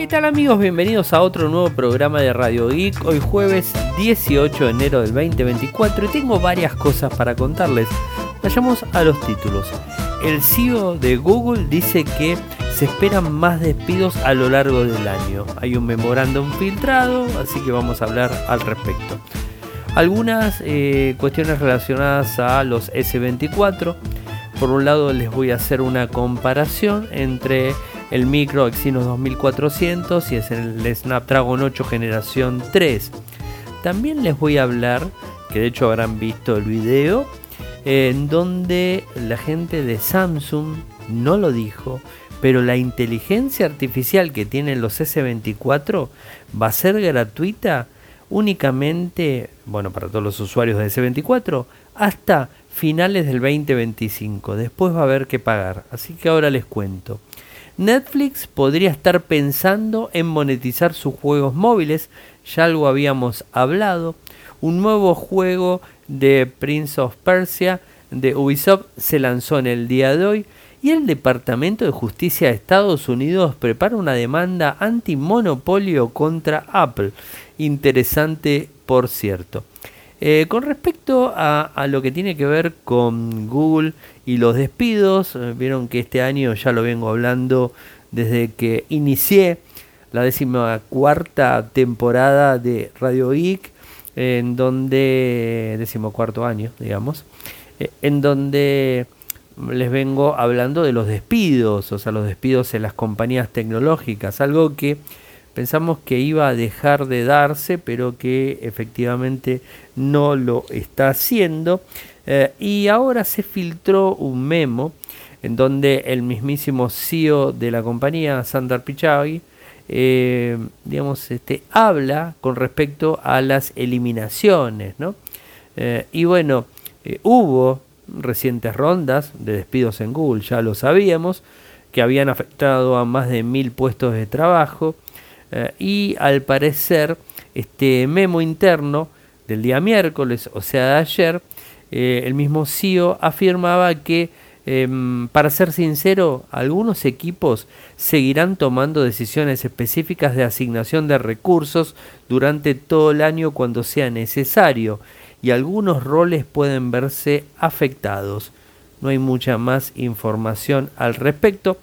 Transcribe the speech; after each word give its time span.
¿Qué 0.00 0.06
tal 0.06 0.24
amigos? 0.24 0.58
Bienvenidos 0.58 1.12
a 1.12 1.20
otro 1.20 1.50
nuevo 1.50 1.68
programa 1.68 2.22
de 2.22 2.32
Radio 2.32 2.68
Geek. 2.68 3.04
Hoy 3.04 3.20
jueves 3.20 3.70
18 3.98 4.64
de 4.64 4.70
enero 4.70 5.02
del 5.02 5.12
2024 5.12 6.06
y 6.06 6.08
tengo 6.08 6.40
varias 6.40 6.74
cosas 6.74 7.14
para 7.14 7.36
contarles. 7.36 7.86
Vayamos 8.42 8.82
a 8.94 9.04
los 9.04 9.20
títulos. 9.20 9.70
El 10.24 10.40
CEO 10.40 10.94
de 10.94 11.18
Google 11.18 11.66
dice 11.68 12.04
que 12.04 12.38
se 12.72 12.86
esperan 12.86 13.30
más 13.30 13.60
despidos 13.60 14.16
a 14.16 14.32
lo 14.32 14.48
largo 14.48 14.84
del 14.84 15.06
año. 15.06 15.44
Hay 15.60 15.76
un 15.76 15.84
memorándum 15.84 16.50
filtrado, 16.52 17.26
así 17.38 17.60
que 17.60 17.70
vamos 17.70 18.00
a 18.00 18.06
hablar 18.06 18.32
al 18.48 18.62
respecto. 18.62 19.18
Algunas 19.96 20.62
eh, 20.64 21.14
cuestiones 21.18 21.58
relacionadas 21.58 22.38
a 22.38 22.64
los 22.64 22.90
S24. 22.94 23.96
Por 24.58 24.70
un 24.70 24.86
lado 24.86 25.12
les 25.12 25.30
voy 25.30 25.50
a 25.50 25.56
hacer 25.56 25.82
una 25.82 26.08
comparación 26.08 27.06
entre 27.12 27.74
el 28.10 28.26
micro 28.26 28.66
Exynos 28.66 29.04
2400 29.04 30.32
y 30.32 30.36
es 30.36 30.50
el 30.50 30.94
Snapdragon 30.94 31.62
8 31.62 31.84
generación 31.84 32.62
3. 32.72 33.10
También 33.82 34.22
les 34.22 34.38
voy 34.38 34.58
a 34.58 34.64
hablar, 34.64 35.06
que 35.52 35.60
de 35.60 35.66
hecho 35.66 35.86
habrán 35.86 36.18
visto 36.18 36.56
el 36.56 36.64
video, 36.64 37.26
en 37.84 38.28
donde 38.28 39.04
la 39.14 39.36
gente 39.36 39.82
de 39.82 39.98
Samsung 39.98 40.76
no 41.08 41.36
lo 41.38 41.52
dijo, 41.52 42.00
pero 42.40 42.62
la 42.62 42.76
inteligencia 42.76 43.66
artificial 43.66 44.32
que 44.32 44.44
tienen 44.44 44.80
los 44.80 45.00
S24 45.00 46.08
va 46.60 46.66
a 46.66 46.72
ser 46.72 47.00
gratuita 47.00 47.86
únicamente, 48.28 49.50
bueno, 49.66 49.90
para 49.90 50.08
todos 50.08 50.22
los 50.22 50.40
usuarios 50.40 50.78
de 50.78 50.86
S24, 50.86 51.66
hasta 51.94 52.48
finales 52.72 53.26
del 53.26 53.40
2025. 53.40 54.56
Después 54.56 54.94
va 54.94 55.00
a 55.00 55.04
haber 55.04 55.26
que 55.26 55.38
pagar. 55.38 55.84
Así 55.90 56.14
que 56.14 56.28
ahora 56.28 56.50
les 56.50 56.64
cuento. 56.64 57.20
Netflix 57.80 58.46
podría 58.46 58.90
estar 58.90 59.22
pensando 59.22 60.10
en 60.12 60.26
monetizar 60.26 60.92
sus 60.92 61.14
juegos 61.14 61.54
móviles, 61.54 62.10
ya 62.54 62.66
algo 62.66 62.86
habíamos 62.86 63.42
hablado. 63.52 64.14
Un 64.60 64.82
nuevo 64.82 65.14
juego 65.14 65.80
de 66.06 66.46
Prince 66.58 67.00
of 67.00 67.16
Persia 67.16 67.80
de 68.10 68.36
Ubisoft 68.36 68.84
se 68.98 69.18
lanzó 69.18 69.58
en 69.58 69.66
el 69.66 69.88
día 69.88 70.14
de 70.14 70.26
hoy 70.26 70.46
y 70.82 70.90
el 70.90 71.06
Departamento 71.06 71.86
de 71.86 71.90
Justicia 71.90 72.48
de 72.48 72.54
Estados 72.56 73.08
Unidos 73.08 73.54
prepara 73.54 73.96
una 73.96 74.12
demanda 74.12 74.76
antimonopolio 74.78 76.10
contra 76.10 76.66
Apple. 76.70 77.12
Interesante, 77.56 78.68
por 78.84 79.08
cierto. 79.08 79.64
Eh, 80.22 80.44
con 80.48 80.62
respecto 80.62 81.32
a, 81.34 81.86
lo 81.88 82.02
que 82.02 82.12
tiene 82.12 82.36
que 82.36 82.44
ver 82.44 82.74
con 82.84 83.48
Google 83.48 83.94
y 84.26 84.36
los 84.36 84.54
despidos, 84.54 85.34
eh, 85.34 85.54
vieron 85.56 85.88
que 85.88 86.00
este 86.00 86.20
año 86.20 86.52
ya 86.52 86.72
lo 86.72 86.82
vengo 86.82 87.08
hablando 87.08 87.72
desde 88.10 88.50
que 88.52 88.84
inicié 88.90 89.58
la 90.12 90.22
décima 90.22 90.80
cuarta 90.90 91.70
temporada 91.72 92.58
de 92.58 92.90
Radio 93.00 93.30
Geek, 93.30 93.70
en 94.14 94.56
donde, 94.56 95.76
decimocuarto 95.78 96.44
año, 96.44 96.70
digamos, 96.78 97.24
eh, 97.78 97.90
en 98.02 98.20
donde 98.20 99.06
les 99.70 99.90
vengo 99.90 100.34
hablando 100.36 100.82
de 100.82 100.92
los 100.92 101.06
despidos, 101.06 101.92
o 101.92 101.98
sea, 101.98 102.12
los 102.12 102.26
despidos 102.26 102.74
en 102.74 102.82
las 102.82 102.92
compañías 102.92 103.48
tecnológicas, 103.48 104.42
algo 104.42 104.74
que 104.76 104.98
pensamos 105.60 105.98
que 106.06 106.18
iba 106.18 106.48
a 106.48 106.54
dejar 106.54 107.06
de 107.06 107.22
darse, 107.22 107.76
pero 107.76 108.16
que 108.16 108.60
efectivamente 108.62 109.60
no 109.94 110.34
lo 110.34 110.64
está 110.70 111.10
haciendo. 111.10 111.82
Eh, 112.26 112.52
y 112.58 112.88
ahora 112.88 113.24
se 113.24 113.42
filtró 113.42 114.14
un 114.14 114.42
memo 114.48 114.94
en 115.42 115.56
donde 115.56 116.04
el 116.06 116.22
mismísimo 116.22 116.88
CEO 116.88 117.52
de 117.52 117.70
la 117.70 117.82
compañía, 117.82 118.42
Sandar 118.42 118.84
Pichai, 118.84 119.42
eh, 119.86 120.56
digamos, 120.86 121.30
este, 121.30 121.62
habla 121.70 122.36
con 122.40 122.56
respecto 122.56 123.20
a 123.22 123.42
las 123.42 123.74
eliminaciones. 123.76 124.94
¿no? 124.96 125.14
Eh, 125.76 126.06
y 126.10 126.24
bueno, 126.24 126.64
hubo 127.22 127.82
recientes 128.08 128.74
rondas 128.74 129.32
de 129.38 129.58
despidos 129.58 130.00
en 130.00 130.14
Google, 130.14 130.40
ya 130.40 130.62
lo 130.62 130.74
sabíamos, 130.74 131.42
que 131.92 132.00
habían 132.00 132.30
afectado 132.30 132.96
a 132.96 133.04
más 133.04 133.28
de 133.28 133.42
mil 133.42 133.72
puestos 133.72 134.14
de 134.14 134.24
trabajo. 134.24 134.94
Eh, 135.52 135.72
y 135.78 136.16
al 136.18 136.42
parecer 136.42 137.16
este 137.54 138.06
memo 138.06 138.40
interno 138.40 139.08
del 139.48 139.62
día 139.62 139.80
miércoles, 139.80 140.48
o 140.52 140.60
sea 140.60 140.94
de 140.94 140.94
ayer, 141.00 141.42
eh, 141.90 142.22
el 142.24 142.34
mismo 142.34 142.66
CEO 142.66 143.18
afirmaba 143.20 143.94
que, 143.96 144.30
em, 144.64 145.28
para 145.28 145.50
ser 145.50 145.72
sincero, 145.72 146.44
algunos 146.50 147.04
equipos 147.04 147.66
seguirán 147.96 148.56
tomando 148.56 149.02
decisiones 149.02 149.64
específicas 149.64 150.36
de 150.36 150.44
asignación 150.44 151.08
de 151.08 151.18
recursos 151.18 151.96
durante 152.28 152.74
todo 152.74 153.10
el 153.10 153.22
año 153.22 153.50
cuando 153.50 153.82
sea 153.82 154.10
necesario 154.10 155.00
y 155.42 155.50
algunos 155.50 156.04
roles 156.04 156.44
pueden 156.44 156.90
verse 156.90 157.44
afectados. 157.58 158.52
No 159.00 159.08
hay 159.08 159.18
mucha 159.18 159.58
más 159.58 159.92
información 159.96 160.90
al 160.96 161.14
respecto. 161.14 161.78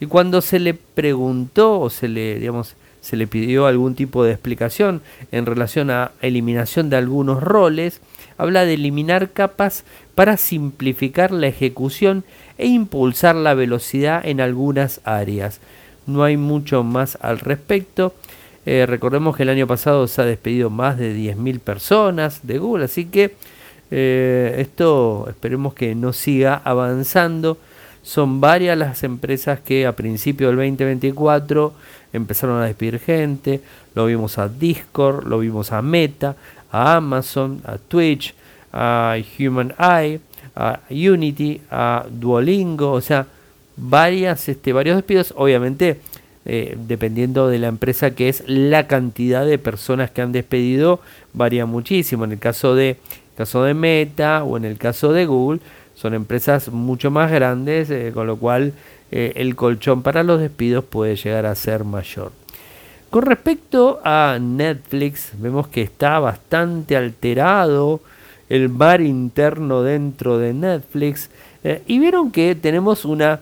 Y 0.00 0.06
cuando 0.06 0.40
se 0.40 0.58
le 0.58 0.74
preguntó 0.74 1.80
o 1.80 1.90
se 1.90 2.08
le, 2.08 2.38
digamos, 2.38 2.74
se 3.04 3.16
le 3.16 3.26
pidió 3.26 3.66
algún 3.66 3.94
tipo 3.94 4.24
de 4.24 4.32
explicación 4.32 5.02
en 5.30 5.44
relación 5.44 5.90
a 5.90 6.12
eliminación 6.22 6.88
de 6.88 6.96
algunos 6.96 7.42
roles, 7.42 8.00
habla 8.38 8.64
de 8.64 8.74
eliminar 8.74 9.32
capas 9.32 9.84
para 10.14 10.38
simplificar 10.38 11.30
la 11.30 11.48
ejecución 11.48 12.24
e 12.56 12.66
impulsar 12.66 13.34
la 13.36 13.52
velocidad 13.52 14.24
en 14.24 14.40
algunas 14.40 15.02
áreas. 15.04 15.60
No 16.06 16.24
hay 16.24 16.38
mucho 16.38 16.82
más 16.82 17.18
al 17.20 17.40
respecto. 17.40 18.14
Eh, 18.64 18.86
recordemos 18.88 19.36
que 19.36 19.42
el 19.42 19.50
año 19.50 19.66
pasado 19.66 20.08
se 20.08 20.22
ha 20.22 20.24
despedido 20.24 20.70
más 20.70 20.96
de 20.96 21.14
10.000 21.14 21.60
personas 21.60 22.40
de 22.46 22.56
Google, 22.56 22.86
así 22.86 23.04
que 23.04 23.34
eh, 23.90 24.56
esto 24.60 25.26
esperemos 25.28 25.74
que 25.74 25.94
no 25.94 26.14
siga 26.14 26.62
avanzando. 26.64 27.58
Son 28.02 28.40
varias 28.40 28.78
las 28.78 29.04
empresas 29.04 29.60
que 29.60 29.86
a 29.86 29.92
principio 29.92 30.46
del 30.48 30.56
2024 30.56 31.74
empezaron 32.14 32.60
a 32.60 32.64
despedir 32.64 32.98
gente. 32.98 33.60
Lo 33.94 34.06
vimos 34.06 34.38
a 34.38 34.48
Discord, 34.48 35.26
lo 35.26 35.40
vimos 35.40 35.72
a 35.72 35.82
Meta, 35.82 36.36
a 36.70 36.96
Amazon, 36.96 37.60
a 37.64 37.76
Twitch, 37.76 38.34
a 38.72 39.16
Human 39.38 39.74
Eye, 39.78 40.20
a 40.56 40.80
Unity, 40.90 41.60
a 41.70 42.06
Duolingo. 42.10 42.92
O 42.92 43.00
sea, 43.00 43.26
varias, 43.76 44.48
este, 44.48 44.72
varios 44.72 44.96
despidos. 44.96 45.34
Obviamente, 45.36 46.00
eh, 46.46 46.76
dependiendo 46.76 47.48
de 47.48 47.58
la 47.58 47.68
empresa 47.68 48.12
que 48.12 48.28
es, 48.28 48.44
la 48.46 48.86
cantidad 48.86 49.46
de 49.46 49.58
personas 49.58 50.10
que 50.10 50.22
han 50.22 50.32
despedido 50.32 51.00
varía 51.32 51.66
muchísimo. 51.66 52.24
En 52.24 52.32
el 52.32 52.38
caso 52.38 52.74
de, 52.74 52.96
caso 53.36 53.64
de 53.64 53.74
Meta 53.74 54.44
o 54.44 54.56
en 54.56 54.64
el 54.64 54.78
caso 54.78 55.12
de 55.12 55.26
Google 55.26 55.60
son 55.94 56.14
empresas 56.14 56.68
mucho 56.70 57.10
más 57.10 57.30
grandes, 57.30 57.88
eh, 57.90 58.10
con 58.12 58.26
lo 58.26 58.36
cual 58.36 58.72
eh, 59.16 59.32
el 59.36 59.54
colchón 59.54 60.02
para 60.02 60.24
los 60.24 60.40
despidos 60.40 60.82
puede 60.82 61.14
llegar 61.14 61.46
a 61.46 61.54
ser 61.54 61.84
mayor. 61.84 62.32
Con 63.10 63.22
respecto 63.22 64.00
a 64.02 64.38
Netflix, 64.40 65.30
vemos 65.38 65.68
que 65.68 65.82
está 65.82 66.18
bastante 66.18 66.96
alterado 66.96 68.00
el 68.48 68.70
mar 68.70 69.00
interno 69.00 69.84
dentro 69.84 70.38
de 70.38 70.52
Netflix 70.52 71.30
eh, 71.62 71.80
y 71.86 72.00
vieron 72.00 72.32
que 72.32 72.56
tenemos 72.56 73.04
una 73.04 73.38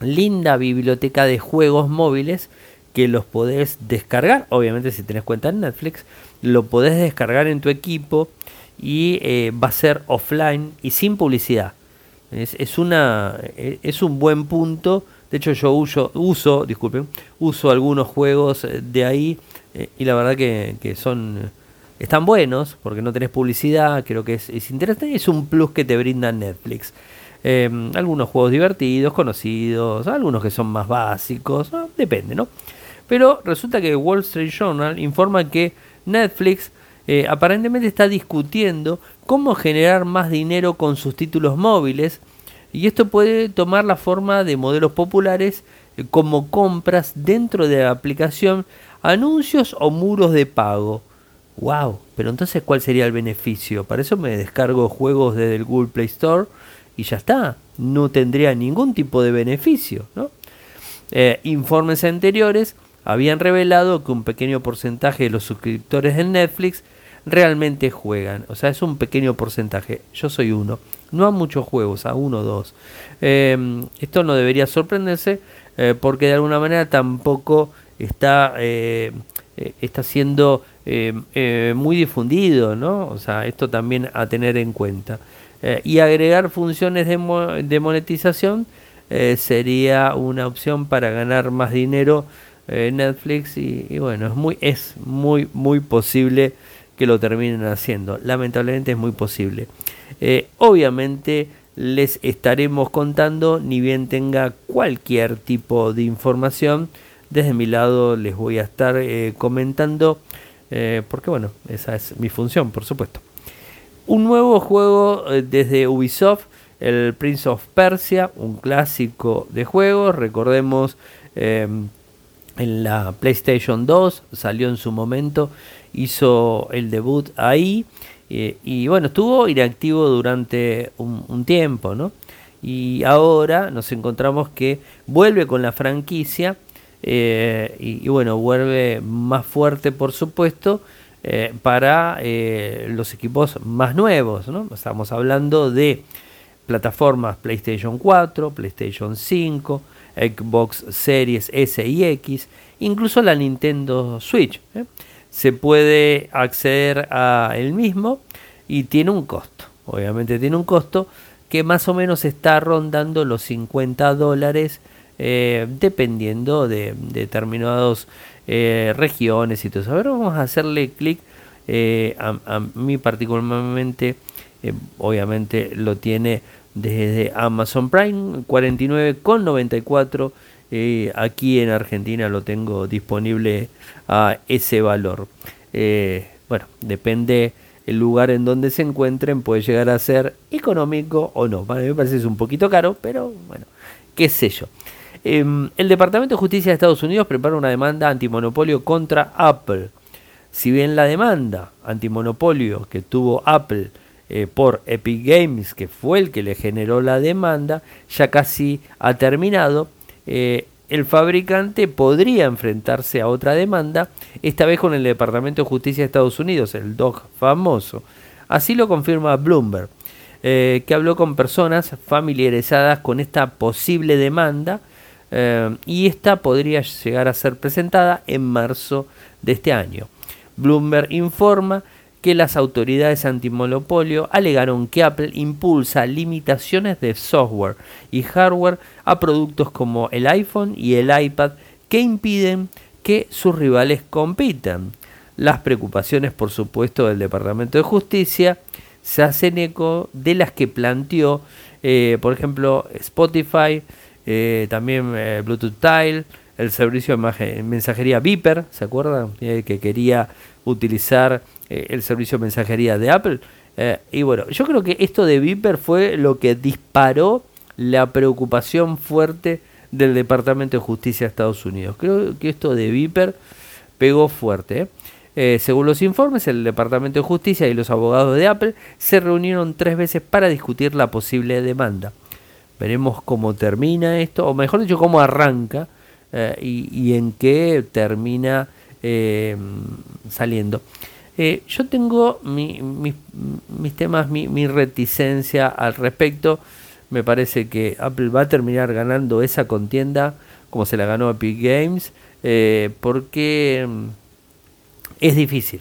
linda 0.00 0.56
biblioteca 0.56 1.24
de 1.24 1.38
juegos 1.38 1.88
móviles 1.88 2.50
que 2.92 3.06
los 3.06 3.24
podés 3.24 3.78
descargar, 3.86 4.46
obviamente 4.48 4.90
si 4.90 5.04
tenés 5.04 5.22
cuenta 5.22 5.50
en 5.50 5.60
Netflix, 5.60 6.04
lo 6.42 6.64
podés 6.64 6.96
descargar 6.96 7.46
en 7.46 7.60
tu 7.60 7.68
equipo 7.68 8.28
y 8.76 9.20
eh, 9.22 9.52
va 9.52 9.68
a 9.68 9.72
ser 9.72 10.02
offline 10.08 10.72
y 10.82 10.90
sin 10.90 11.16
publicidad. 11.16 11.74
Es, 12.32 12.78
una, 12.78 13.38
e, 13.56 13.78
es 13.82 14.02
un 14.02 14.18
buen 14.18 14.46
punto. 14.46 15.04
De 15.30 15.36
hecho, 15.36 15.52
yo 15.52 15.72
uso, 15.72 16.10
uso, 16.14 16.64
disculpen, 16.64 17.08
uso 17.38 17.70
algunos 17.70 18.06
juegos 18.08 18.64
eh, 18.64 18.80
de 18.82 19.04
ahí 19.04 19.38
eh, 19.74 19.88
y 19.98 20.04
la 20.04 20.14
verdad 20.14 20.36
que, 20.36 20.94
son 20.96 21.50
están 21.98 22.24
buenos 22.24 22.76
porque 22.82 23.02
no 23.02 23.12
tenés 23.12 23.30
publicidad. 23.30 24.04
Creo 24.04 24.24
que 24.24 24.34
es, 24.34 24.48
es 24.48 24.70
interesante. 24.70 25.14
Es 25.14 25.28
un 25.28 25.46
plus 25.46 25.72
que 25.72 25.84
te 25.84 25.96
brinda 25.96 26.32
Netflix. 26.32 26.92
Em, 27.42 27.90
algunos 27.94 28.28
juegos 28.28 28.50
divertidos, 28.50 29.14
conocidos, 29.14 30.06
algunos 30.06 30.42
que 30.42 30.50
son 30.50 30.66
más 30.66 30.86
básicos, 30.86 31.70
depende, 31.96 32.34
¿no? 32.34 32.48
Pero 33.08 33.40
resulta 33.44 33.80
que 33.80 33.96
Wall 33.96 34.20
Street 34.20 34.50
Journal 34.50 34.98
informa 34.98 35.48
que 35.48 35.72
Netflix 36.04 36.70
eh, 37.06 37.26
aparentemente 37.26 37.88
está 37.88 38.08
discutiendo 38.08 39.00
cómo 39.30 39.54
generar 39.54 40.06
más 40.06 40.28
dinero 40.28 40.74
con 40.74 40.96
sus 40.96 41.14
títulos 41.14 41.56
móviles 41.56 42.18
y 42.72 42.88
esto 42.88 43.06
puede 43.06 43.48
tomar 43.48 43.84
la 43.84 43.94
forma 43.94 44.42
de 44.42 44.56
modelos 44.56 44.90
populares 44.90 45.62
eh, 45.96 46.04
como 46.10 46.50
compras 46.50 47.12
dentro 47.14 47.68
de 47.68 47.84
la 47.84 47.92
aplicación, 47.92 48.66
anuncios 49.02 49.76
o 49.78 49.92
muros 49.92 50.32
de 50.32 50.46
pago. 50.46 51.00
Wow, 51.58 52.00
pero 52.16 52.30
entonces 52.30 52.64
¿cuál 52.64 52.80
sería 52.80 53.06
el 53.06 53.12
beneficio? 53.12 53.84
Para 53.84 54.02
eso 54.02 54.16
me 54.16 54.36
descargo 54.36 54.88
juegos 54.88 55.36
desde 55.36 55.54
el 55.54 55.64
Google 55.64 55.90
Play 55.92 56.06
Store 56.06 56.48
y 56.96 57.04
ya 57.04 57.16
está, 57.16 57.56
no 57.78 58.08
tendría 58.08 58.52
ningún 58.56 58.94
tipo 58.94 59.22
de 59.22 59.30
beneficio. 59.30 60.06
Eh, 61.12 61.38
informes 61.44 62.02
anteriores 62.02 62.74
habían 63.04 63.38
revelado 63.38 64.02
que 64.02 64.10
un 64.10 64.24
pequeño 64.24 64.58
porcentaje 64.58 65.22
de 65.22 65.30
los 65.30 65.44
suscriptores 65.44 66.16
de 66.16 66.24
Netflix 66.24 66.82
realmente 67.30 67.90
juegan. 67.90 68.44
O 68.48 68.54
sea, 68.54 68.70
es 68.70 68.82
un 68.82 68.96
pequeño 68.96 69.34
porcentaje. 69.34 70.02
Yo 70.14 70.28
soy 70.28 70.52
uno. 70.52 70.78
No 71.12 71.26
a 71.26 71.30
muchos 71.30 71.66
juegos, 71.66 72.06
a 72.06 72.14
uno 72.14 72.40
o 72.40 72.42
dos. 72.42 72.74
Em, 73.20 73.86
esto 74.00 74.22
no 74.22 74.34
debería 74.34 74.66
sorprenderse 74.66 75.40
eh, 75.76 75.94
porque 75.98 76.26
de 76.26 76.34
alguna 76.34 76.60
manera 76.60 76.86
tampoco 76.88 77.70
está, 77.98 78.54
eh, 78.58 79.12
eh, 79.56 79.72
está 79.80 80.02
siendo 80.02 80.64
em, 80.84 81.24
muy 81.76 81.96
difundido, 81.96 82.76
¿no? 82.76 83.08
O 83.08 83.18
sea, 83.18 83.46
esto 83.46 83.68
también 83.68 84.10
a 84.12 84.26
tener 84.26 84.56
en 84.56 84.72
cuenta. 84.72 85.18
y 85.84 85.98
agregar 85.98 86.48
funciones 86.48 87.06
de, 87.06 87.62
de 87.62 87.80
monetización 87.80 88.66
sería 89.36 90.14
una 90.14 90.46
opción 90.46 90.86
para 90.86 91.10
ganar 91.10 91.50
más 91.50 91.70
dinero 91.72 92.24
Netflix 92.66 93.58
y, 93.58 93.86
y, 93.90 93.98
bueno, 93.98 94.28
es 94.28 94.34
muy, 94.34 94.58
es 94.60 94.94
muy, 95.04 95.48
muy 95.52 95.80
posible 95.80 96.54
que 97.00 97.06
lo 97.06 97.18
terminen 97.18 97.64
haciendo. 97.64 98.18
Lamentablemente 98.22 98.90
es 98.90 98.98
muy 98.98 99.12
posible. 99.12 99.68
Eh, 100.20 100.48
obviamente 100.58 101.48
les 101.74 102.18
estaremos 102.20 102.90
contando, 102.90 103.58
ni 103.58 103.80
bien 103.80 104.06
tenga 104.06 104.52
cualquier 104.66 105.36
tipo 105.36 105.94
de 105.94 106.02
información. 106.02 106.90
Desde 107.30 107.54
mi 107.54 107.64
lado 107.64 108.16
les 108.16 108.36
voy 108.36 108.58
a 108.58 108.64
estar 108.64 108.98
eh, 108.98 109.32
comentando, 109.38 110.18
eh, 110.70 111.00
porque 111.08 111.30
bueno, 111.30 111.52
esa 111.70 111.96
es 111.96 112.20
mi 112.20 112.28
función, 112.28 112.70
por 112.70 112.84
supuesto. 112.84 113.20
Un 114.06 114.24
nuevo 114.24 114.60
juego 114.60 115.24
desde 115.42 115.88
Ubisoft, 115.88 116.44
el 116.80 117.14
Prince 117.14 117.48
of 117.48 117.64
Persia, 117.72 118.30
un 118.36 118.58
clásico 118.58 119.46
de 119.48 119.64
juegos. 119.64 120.14
Recordemos 120.14 120.98
em, 121.34 121.88
en 122.58 122.84
la 122.84 123.14
PlayStation 123.18 123.86
2, 123.86 124.22
salió 124.34 124.68
en 124.68 124.76
su 124.76 124.92
momento 124.92 125.48
hizo 125.92 126.68
el 126.72 126.90
debut 126.90 127.30
ahí 127.36 127.84
eh, 128.30 128.58
y 128.62 128.86
bueno, 128.86 129.08
estuvo 129.08 129.48
inactivo 129.48 130.08
durante 130.08 130.92
un, 130.98 131.44
tiempo, 131.44 131.96
¿no? 131.96 132.12
Y 132.62 133.02
ahora 133.02 133.70
nos 133.70 133.90
encontramos 133.90 134.50
que 134.50 134.78
vuelve 135.06 135.48
con 135.48 135.62
la 135.62 135.72
franquicia 135.72 136.56
eh, 137.02 137.74
y, 137.80 138.08
bueno, 138.08 138.36
vuelve 138.36 139.00
más 139.00 139.44
fuerte, 139.44 139.90
por 139.90 140.12
supuesto, 140.12 140.80
eh, 141.24 141.52
para 141.62 142.20
los 142.88 143.12
equipos 143.14 143.58
más 143.64 143.96
nuevos, 143.96 144.46
¿no? 144.46 144.68
Estamos 144.72 145.10
hablando 145.10 145.72
de 145.72 146.04
plataformas 146.66 147.36
PlayStation 147.36 147.98
4, 147.98 148.50
PlayStation 148.50 149.16
5, 149.16 149.82
Xbox 150.14 150.84
Series 150.90 151.50
S 151.52 151.84
y 151.84 152.04
X, 152.04 152.46
incluso 152.78 153.22
la 153.22 153.34
Nintendo 153.34 154.20
Switch 154.20 154.60
se 155.40 155.54
puede 155.54 156.28
acceder 156.32 157.08
a 157.10 157.54
el 157.56 157.72
mismo 157.72 158.20
y 158.68 158.84
tiene 158.84 159.10
un 159.10 159.24
costo. 159.24 159.64
Obviamente 159.86 160.38
tiene 160.38 160.54
un 160.54 160.64
costo 160.64 161.08
que 161.48 161.62
más 161.62 161.88
o 161.88 161.94
menos 161.94 162.26
está 162.26 162.60
rondando 162.60 163.24
los 163.24 163.40
50 163.44 164.16
dólares 164.16 164.80
eh, 165.18 165.66
dependiendo 165.80 166.68
de, 166.68 166.94
determinadas 166.94 168.06
eh, 168.46 168.92
regiones 168.94 169.64
y 169.64 169.70
todo 169.70 169.82
eso. 169.82 169.96
A 169.96 170.02
vamos 170.02 170.34
a 170.34 170.42
hacerle 170.42 170.90
clic 170.90 171.20
eh, 171.66 172.16
a, 172.18 172.60
mí 172.74 172.98
particularmente, 172.98 174.16
obviamente 174.98 175.70
lo 175.74 175.96
tiene 175.96 176.42
desde 176.74 177.32
Amazon 177.34 177.88
Prime 177.88 178.40
49,94 178.46 180.32
eh, 180.70 181.12
aquí 181.14 181.60
en 181.60 181.70
Argentina 181.70 182.28
lo 182.28 182.42
tengo 182.42 182.86
disponible 182.86 183.68
a 184.08 184.38
ese 184.48 184.82
valor. 184.82 185.26
Eh, 185.72 186.28
bueno, 186.48 186.66
depende 186.80 187.52
el 187.86 187.98
lugar 187.98 188.30
en 188.30 188.44
donde 188.44 188.70
se 188.70 188.82
encuentren, 188.82 189.42
puede 189.42 189.62
llegar 189.62 189.88
a 189.88 189.98
ser 189.98 190.34
económico 190.50 191.32
o 191.34 191.48
no. 191.48 191.64
me 191.64 191.94
parece 191.94 192.14
que 192.14 192.20
es 192.20 192.24
un 192.24 192.36
poquito 192.36 192.70
caro, 192.70 192.96
pero 193.00 193.32
bueno, 193.48 193.66
qué 194.14 194.28
sé 194.28 194.48
yo. 194.48 194.66
Em, 195.24 195.70
el 195.76 195.88
Departamento 195.88 196.34
de 196.34 196.38
Justicia 196.38 196.70
de 196.70 196.74
Estados 196.74 197.02
Unidos 197.02 197.26
prepara 197.26 197.56
una 197.56 197.68
demanda 197.68 198.08
antimonopolio 198.08 198.84
contra 198.84 199.32
Apple. 199.36 199.88
Si 200.52 200.70
bien 200.70 200.96
la 200.96 201.04
demanda 201.04 201.72
antimonopolio 201.84 202.86
que 202.88 203.02
tuvo 203.02 203.42
Apple 203.44 203.90
eh, 204.28 204.46
por 204.52 204.82
Epic 204.86 205.26
Games, 205.26 205.74
que 205.74 205.88
fue 205.88 206.20
el 206.20 206.30
que 206.30 206.42
le 206.42 206.54
generó 206.54 207.00
la 207.02 207.20
demanda, 207.20 207.82
ya 208.08 208.30
casi 208.30 208.80
ha 208.98 209.14
terminado, 209.14 209.88
eh, 210.32 210.68
el 210.88 211.04
fabricante 211.04 211.88
podría 211.88 212.44
enfrentarse 212.44 213.20
a 213.20 213.26
otra 213.26 213.54
demanda, 213.54 214.08
esta 214.42 214.64
vez 214.64 214.78
con 214.78 214.94
el 214.94 215.02
Departamento 215.02 215.62
de 215.62 215.68
Justicia 215.68 216.02
de 216.02 216.06
Estados 216.06 216.38
Unidos, 216.38 216.76
el 216.76 216.96
DOG 216.96 217.22
famoso. 217.38 218.04
Así 218.46 218.76
lo 218.76 218.86
confirma 218.86 219.36
Bloomberg, 219.36 219.88
eh, 220.44 220.84
que 220.86 220.94
habló 220.94 221.16
con 221.16 221.34
personas 221.34 221.96
familiarizadas 222.06 223.00
con 223.00 223.18
esta 223.18 223.50
posible 223.50 224.16
demanda 224.16 224.80
eh, 225.32 225.76
y 225.84 226.06
esta 226.06 226.36
podría 226.36 226.82
llegar 226.82 227.26
a 227.26 227.34
ser 227.34 227.56
presentada 227.56 228.22
en 228.28 228.44
marzo 228.44 229.08
de 229.42 229.52
este 229.52 229.72
año. 229.72 230.06
Bloomberg 230.56 231.10
informa 231.12 231.82
que 232.20 232.34
las 232.34 232.56
autoridades 232.56 233.24
antimonopolio 233.24 234.28
alegaron 234.32 234.86
que 234.86 235.02
Apple 235.02 235.30
impulsa 235.32 236.06
limitaciones 236.06 237.00
de 237.00 237.14
software 237.14 237.76
y 238.10 238.22
hardware 238.22 238.78
a 239.04 239.20
productos 239.20 239.70
como 239.70 240.08
el 240.10 240.26
iPhone 240.26 240.74
y 240.76 240.94
el 240.94 241.10
iPad 241.18 241.52
que 241.88 242.00
impiden 242.00 242.68
que 243.02 243.26
sus 243.30 243.56
rivales 243.56 244.02
compitan. 244.08 244.92
Las 245.36 245.60
preocupaciones, 245.60 246.32
por 246.32 246.50
supuesto, 246.50 247.08
del 247.08 247.18
Departamento 247.18 247.78
de 247.78 247.82
Justicia 247.82 248.58
se 249.02 249.22
hacen 249.22 249.56
eco 249.56 250.10
de 250.12 250.34
las 250.34 250.52
que 250.52 250.68
planteó, 250.68 251.40
eh, 251.82 252.18
por 252.20 252.34
ejemplo, 252.34 252.86
Spotify, 252.92 253.82
eh, 254.26 254.66
también 254.68 255.14
eh, 255.16 255.42
Bluetooth 255.42 255.80
Tile, 255.80 256.24
el 256.58 256.70
servicio 256.70 257.16
de 257.16 257.62
mensajería 257.62 258.20
Viper, 258.20 258.64
¿se 258.70 258.84
acuerdan? 258.84 259.32
que 259.38 259.78
quería 259.80 260.28
utilizar 260.66 261.40
eh, 261.70 261.86
el 261.90 262.02
servicio 262.02 262.36
de 262.36 262.42
mensajería 262.42 262.98
de 262.98 263.10
Apple. 263.10 263.38
Eh, 263.76 263.98
y 264.10 264.22
bueno, 264.22 264.48
yo 264.48 264.66
creo 264.66 264.82
que 264.82 264.96
esto 264.98 265.24
de 265.24 265.38
Viper 265.38 265.78
fue 265.78 266.16
lo 266.16 266.40
que 266.40 266.56
disparó 266.56 267.44
la 267.76 268.06
preocupación 268.06 268.98
fuerte 268.98 269.60
del 269.92 270.12
Departamento 270.12 270.76
de 270.76 270.82
Justicia 270.82 271.26
de 271.26 271.30
Estados 271.30 271.64
Unidos. 271.64 271.94
Creo 271.96 272.36
que 272.36 272.48
esto 272.48 272.74
de 272.74 272.90
Viper 272.90 273.36
pegó 273.98 274.28
fuerte. 274.28 274.88
¿eh? 275.36 275.58
según 275.60 275.86
los 275.86 276.02
informes, 276.02 276.48
el 276.48 276.64
Departamento 276.64 277.20
de 277.20 277.24
Justicia 277.24 277.68
y 277.68 277.74
los 277.74 277.88
abogados 277.90 278.36
de 278.36 278.48
Apple 278.48 278.74
se 278.98 279.20
reunieron 279.20 279.74
tres 279.74 279.96
veces 279.96 280.22
para 280.22 280.48
discutir 280.48 280.96
la 280.96 281.12
posible 281.12 281.62
demanda. 281.62 282.12
Veremos 282.80 283.22
cómo 283.22 283.54
termina 283.54 284.18
esto, 284.18 284.44
o 284.48 284.54
mejor 284.54 284.80
dicho, 284.80 284.98
cómo 284.98 285.20
arranca 285.20 285.86
y, 286.60 286.88
y, 286.92 287.14
en 287.14 287.32
qué 287.32 287.84
termina 287.92 288.68
saliendo. 290.28 290.80
Eh, 291.38 291.62
yo 291.68 291.86
tengo 291.86 292.40
mis 292.44 293.14
temas, 293.96 294.28
mi, 294.28 294.66
reticencia 294.66 295.68
al 295.68 295.94
respecto. 295.94 296.58
Me 297.10 297.24
parece 297.24 297.68
que 297.68 297.96
Apple 297.98 298.28
va 298.28 298.42
a 298.42 298.48
terminar 298.48 298.92
ganando 298.92 299.42
esa 299.42 299.66
contienda 299.66 300.34
como 300.70 300.86
se 300.86 300.96
la 300.96 301.06
ganó 301.06 301.30
Epic 301.30 301.60
Games, 301.60 302.12
eh, 302.44 302.90
porque 303.00 303.86
mm, 303.88 304.04
es 305.20 305.34
difícil. 305.34 305.80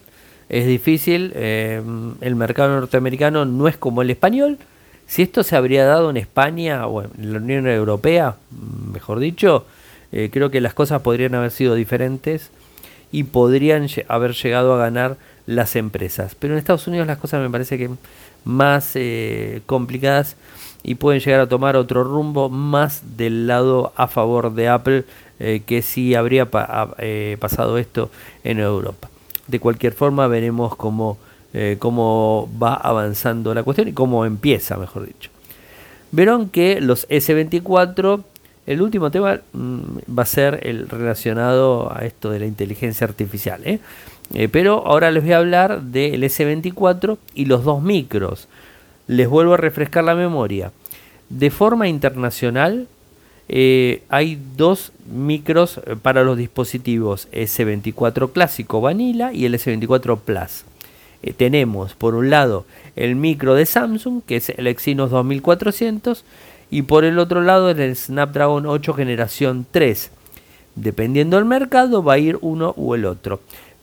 Es 0.50 0.66
difícil, 0.66 1.32
eh, 1.36 1.80
el 2.22 2.36
mercado 2.36 2.70
norteamericano 2.70 3.46
no 3.46 3.68
es 3.68 3.78
como 3.78 4.02
el 4.02 4.10
español. 4.10 4.58
Si 5.06 5.22
esto 5.22 5.44
se 5.44 5.56
habría 5.56 5.86
dado 5.86 6.10
en 6.10 6.18
España 6.18 6.88
o 6.88 7.04
en 7.04 7.34
la 7.34 7.38
Unión 7.38 7.68
Europea, 7.68 8.36
mm, 8.50 8.94
mejor 8.94 9.20
dicho, 9.20 9.66
creo 10.12 10.50
que 10.50 10.60
las 10.60 10.74
cosas 10.74 11.04
podrían 11.04 11.36
haber 11.36 11.52
sido 11.52 11.76
diferentes 11.76 12.50
y 13.12 13.26
podrían 13.26 13.88
haber 14.08 14.34
llegado 14.34 14.74
a 14.74 14.78
ganar 14.78 15.18
las 15.50 15.76
empresas. 15.76 16.36
Pero 16.36 16.54
en 16.54 16.60
Estados 16.60 16.88
Unidos 16.88 17.08
las 17.08 17.18
cosas 17.18 17.42
me 17.42 17.50
parece 17.50 17.78
que 17.78 17.90
más 18.46 18.92
eh, 18.94 19.62
complicadas 19.66 20.36
y 20.84 20.96
pueden 20.96 21.20
llegar 21.22 21.42
a 21.42 21.48
tomar 21.48 21.76
otro 21.76 22.04
rumbo 22.04 22.50
más 22.50 23.18
del 23.18 23.48
lado 23.48 23.92
a 23.96 24.08
favor 24.08 24.54
de 24.54 24.70
Apple 24.70 25.06
eh, 25.40 25.64
que 25.66 25.82
si 25.82 26.14
habría 26.14 26.48
eh, 27.00 27.38
pasado 27.40 27.78
esto 27.80 28.12
en 28.44 28.60
Europa. 28.60 29.10
De 29.48 29.60
cualquier 29.60 29.94
forma 29.94 30.28
veremos 30.28 30.76
cómo, 30.76 31.18
cómo 31.80 32.48
va 32.62 32.76
avanzando 32.76 33.56
la 33.56 33.64
cuestión 33.64 33.88
y 33.88 33.94
cómo 33.94 34.28
empieza, 34.28 34.78
mejor 34.78 35.08
dicho. 35.08 35.32
Verán 36.12 36.50
que 36.50 36.80
los 36.80 37.10
S24 37.10 38.24
el 38.70 38.84
último 38.84 39.10
tema 39.10 39.42
mm, 39.52 39.80
va 40.16 40.24
a 40.24 40.28
ser 40.28 40.60
el 40.62 40.88
relacionado 40.88 41.92
a 41.92 42.06
esto 42.06 42.30
de 42.30 42.38
la 42.38 42.46
inteligencia 42.46 43.08
artificial. 43.08 43.62
¿eh? 43.66 43.80
Eh, 44.34 44.48
pero 44.48 44.86
ahora 44.86 45.12
les 45.12 45.24
voy 45.24 45.34
a 45.34 45.38
hablar 45.38 45.82
del 45.82 46.24
S24 46.24 47.18
y 47.34 47.46
los 47.46 47.64
dos 47.64 47.82
micros. 47.82 48.48
Les 49.08 49.28
vuelvo 49.28 49.56
a 49.56 49.58
refrescar 49.58 50.04
la 50.04 50.16
memoria. 50.16 50.72
De 51.30 51.50
forma 51.50 51.88
internacional, 51.88 52.88
eh, 53.48 54.04
hay 54.10 54.40
dos 54.56 54.92
micros 55.12 55.80
eh, 55.86 55.96
para 56.00 56.24
los 56.24 56.38
dispositivos 56.38 57.28
S24 57.32 58.32
clásico 58.32 58.82
Vanilla 58.82 59.34
y 59.34 59.46
el 59.46 59.56
S24 59.56 60.20
Plus. 60.20 60.66
Tenemos 61.36 61.96
por 61.96 62.16
un 62.16 62.30
lado 62.30 62.66
el 62.96 63.18
micro 63.18 63.54
de 63.54 63.66
Samsung, 63.66 64.22
que 64.26 64.38
es 64.38 64.50
el 64.52 64.68
Exynos 64.68 65.12
2400, 65.12 66.24
y 66.72 66.84
por 66.84 67.04
el 67.04 67.20
otro 67.20 67.42
lado 67.42 67.70
el 67.70 67.96
Snapdragon 67.96 68.66
8 68.66 68.94
generación 68.94 69.66
3. 69.70 70.12
Dependiendo 70.76 71.36
del 71.36 71.46
mercado 71.46 72.04
va 72.04 72.14
a 72.14 72.20
ir 72.20 72.38
uno 72.40 72.74
u 72.78 72.94
el 72.94 73.06
otro. 73.06 73.42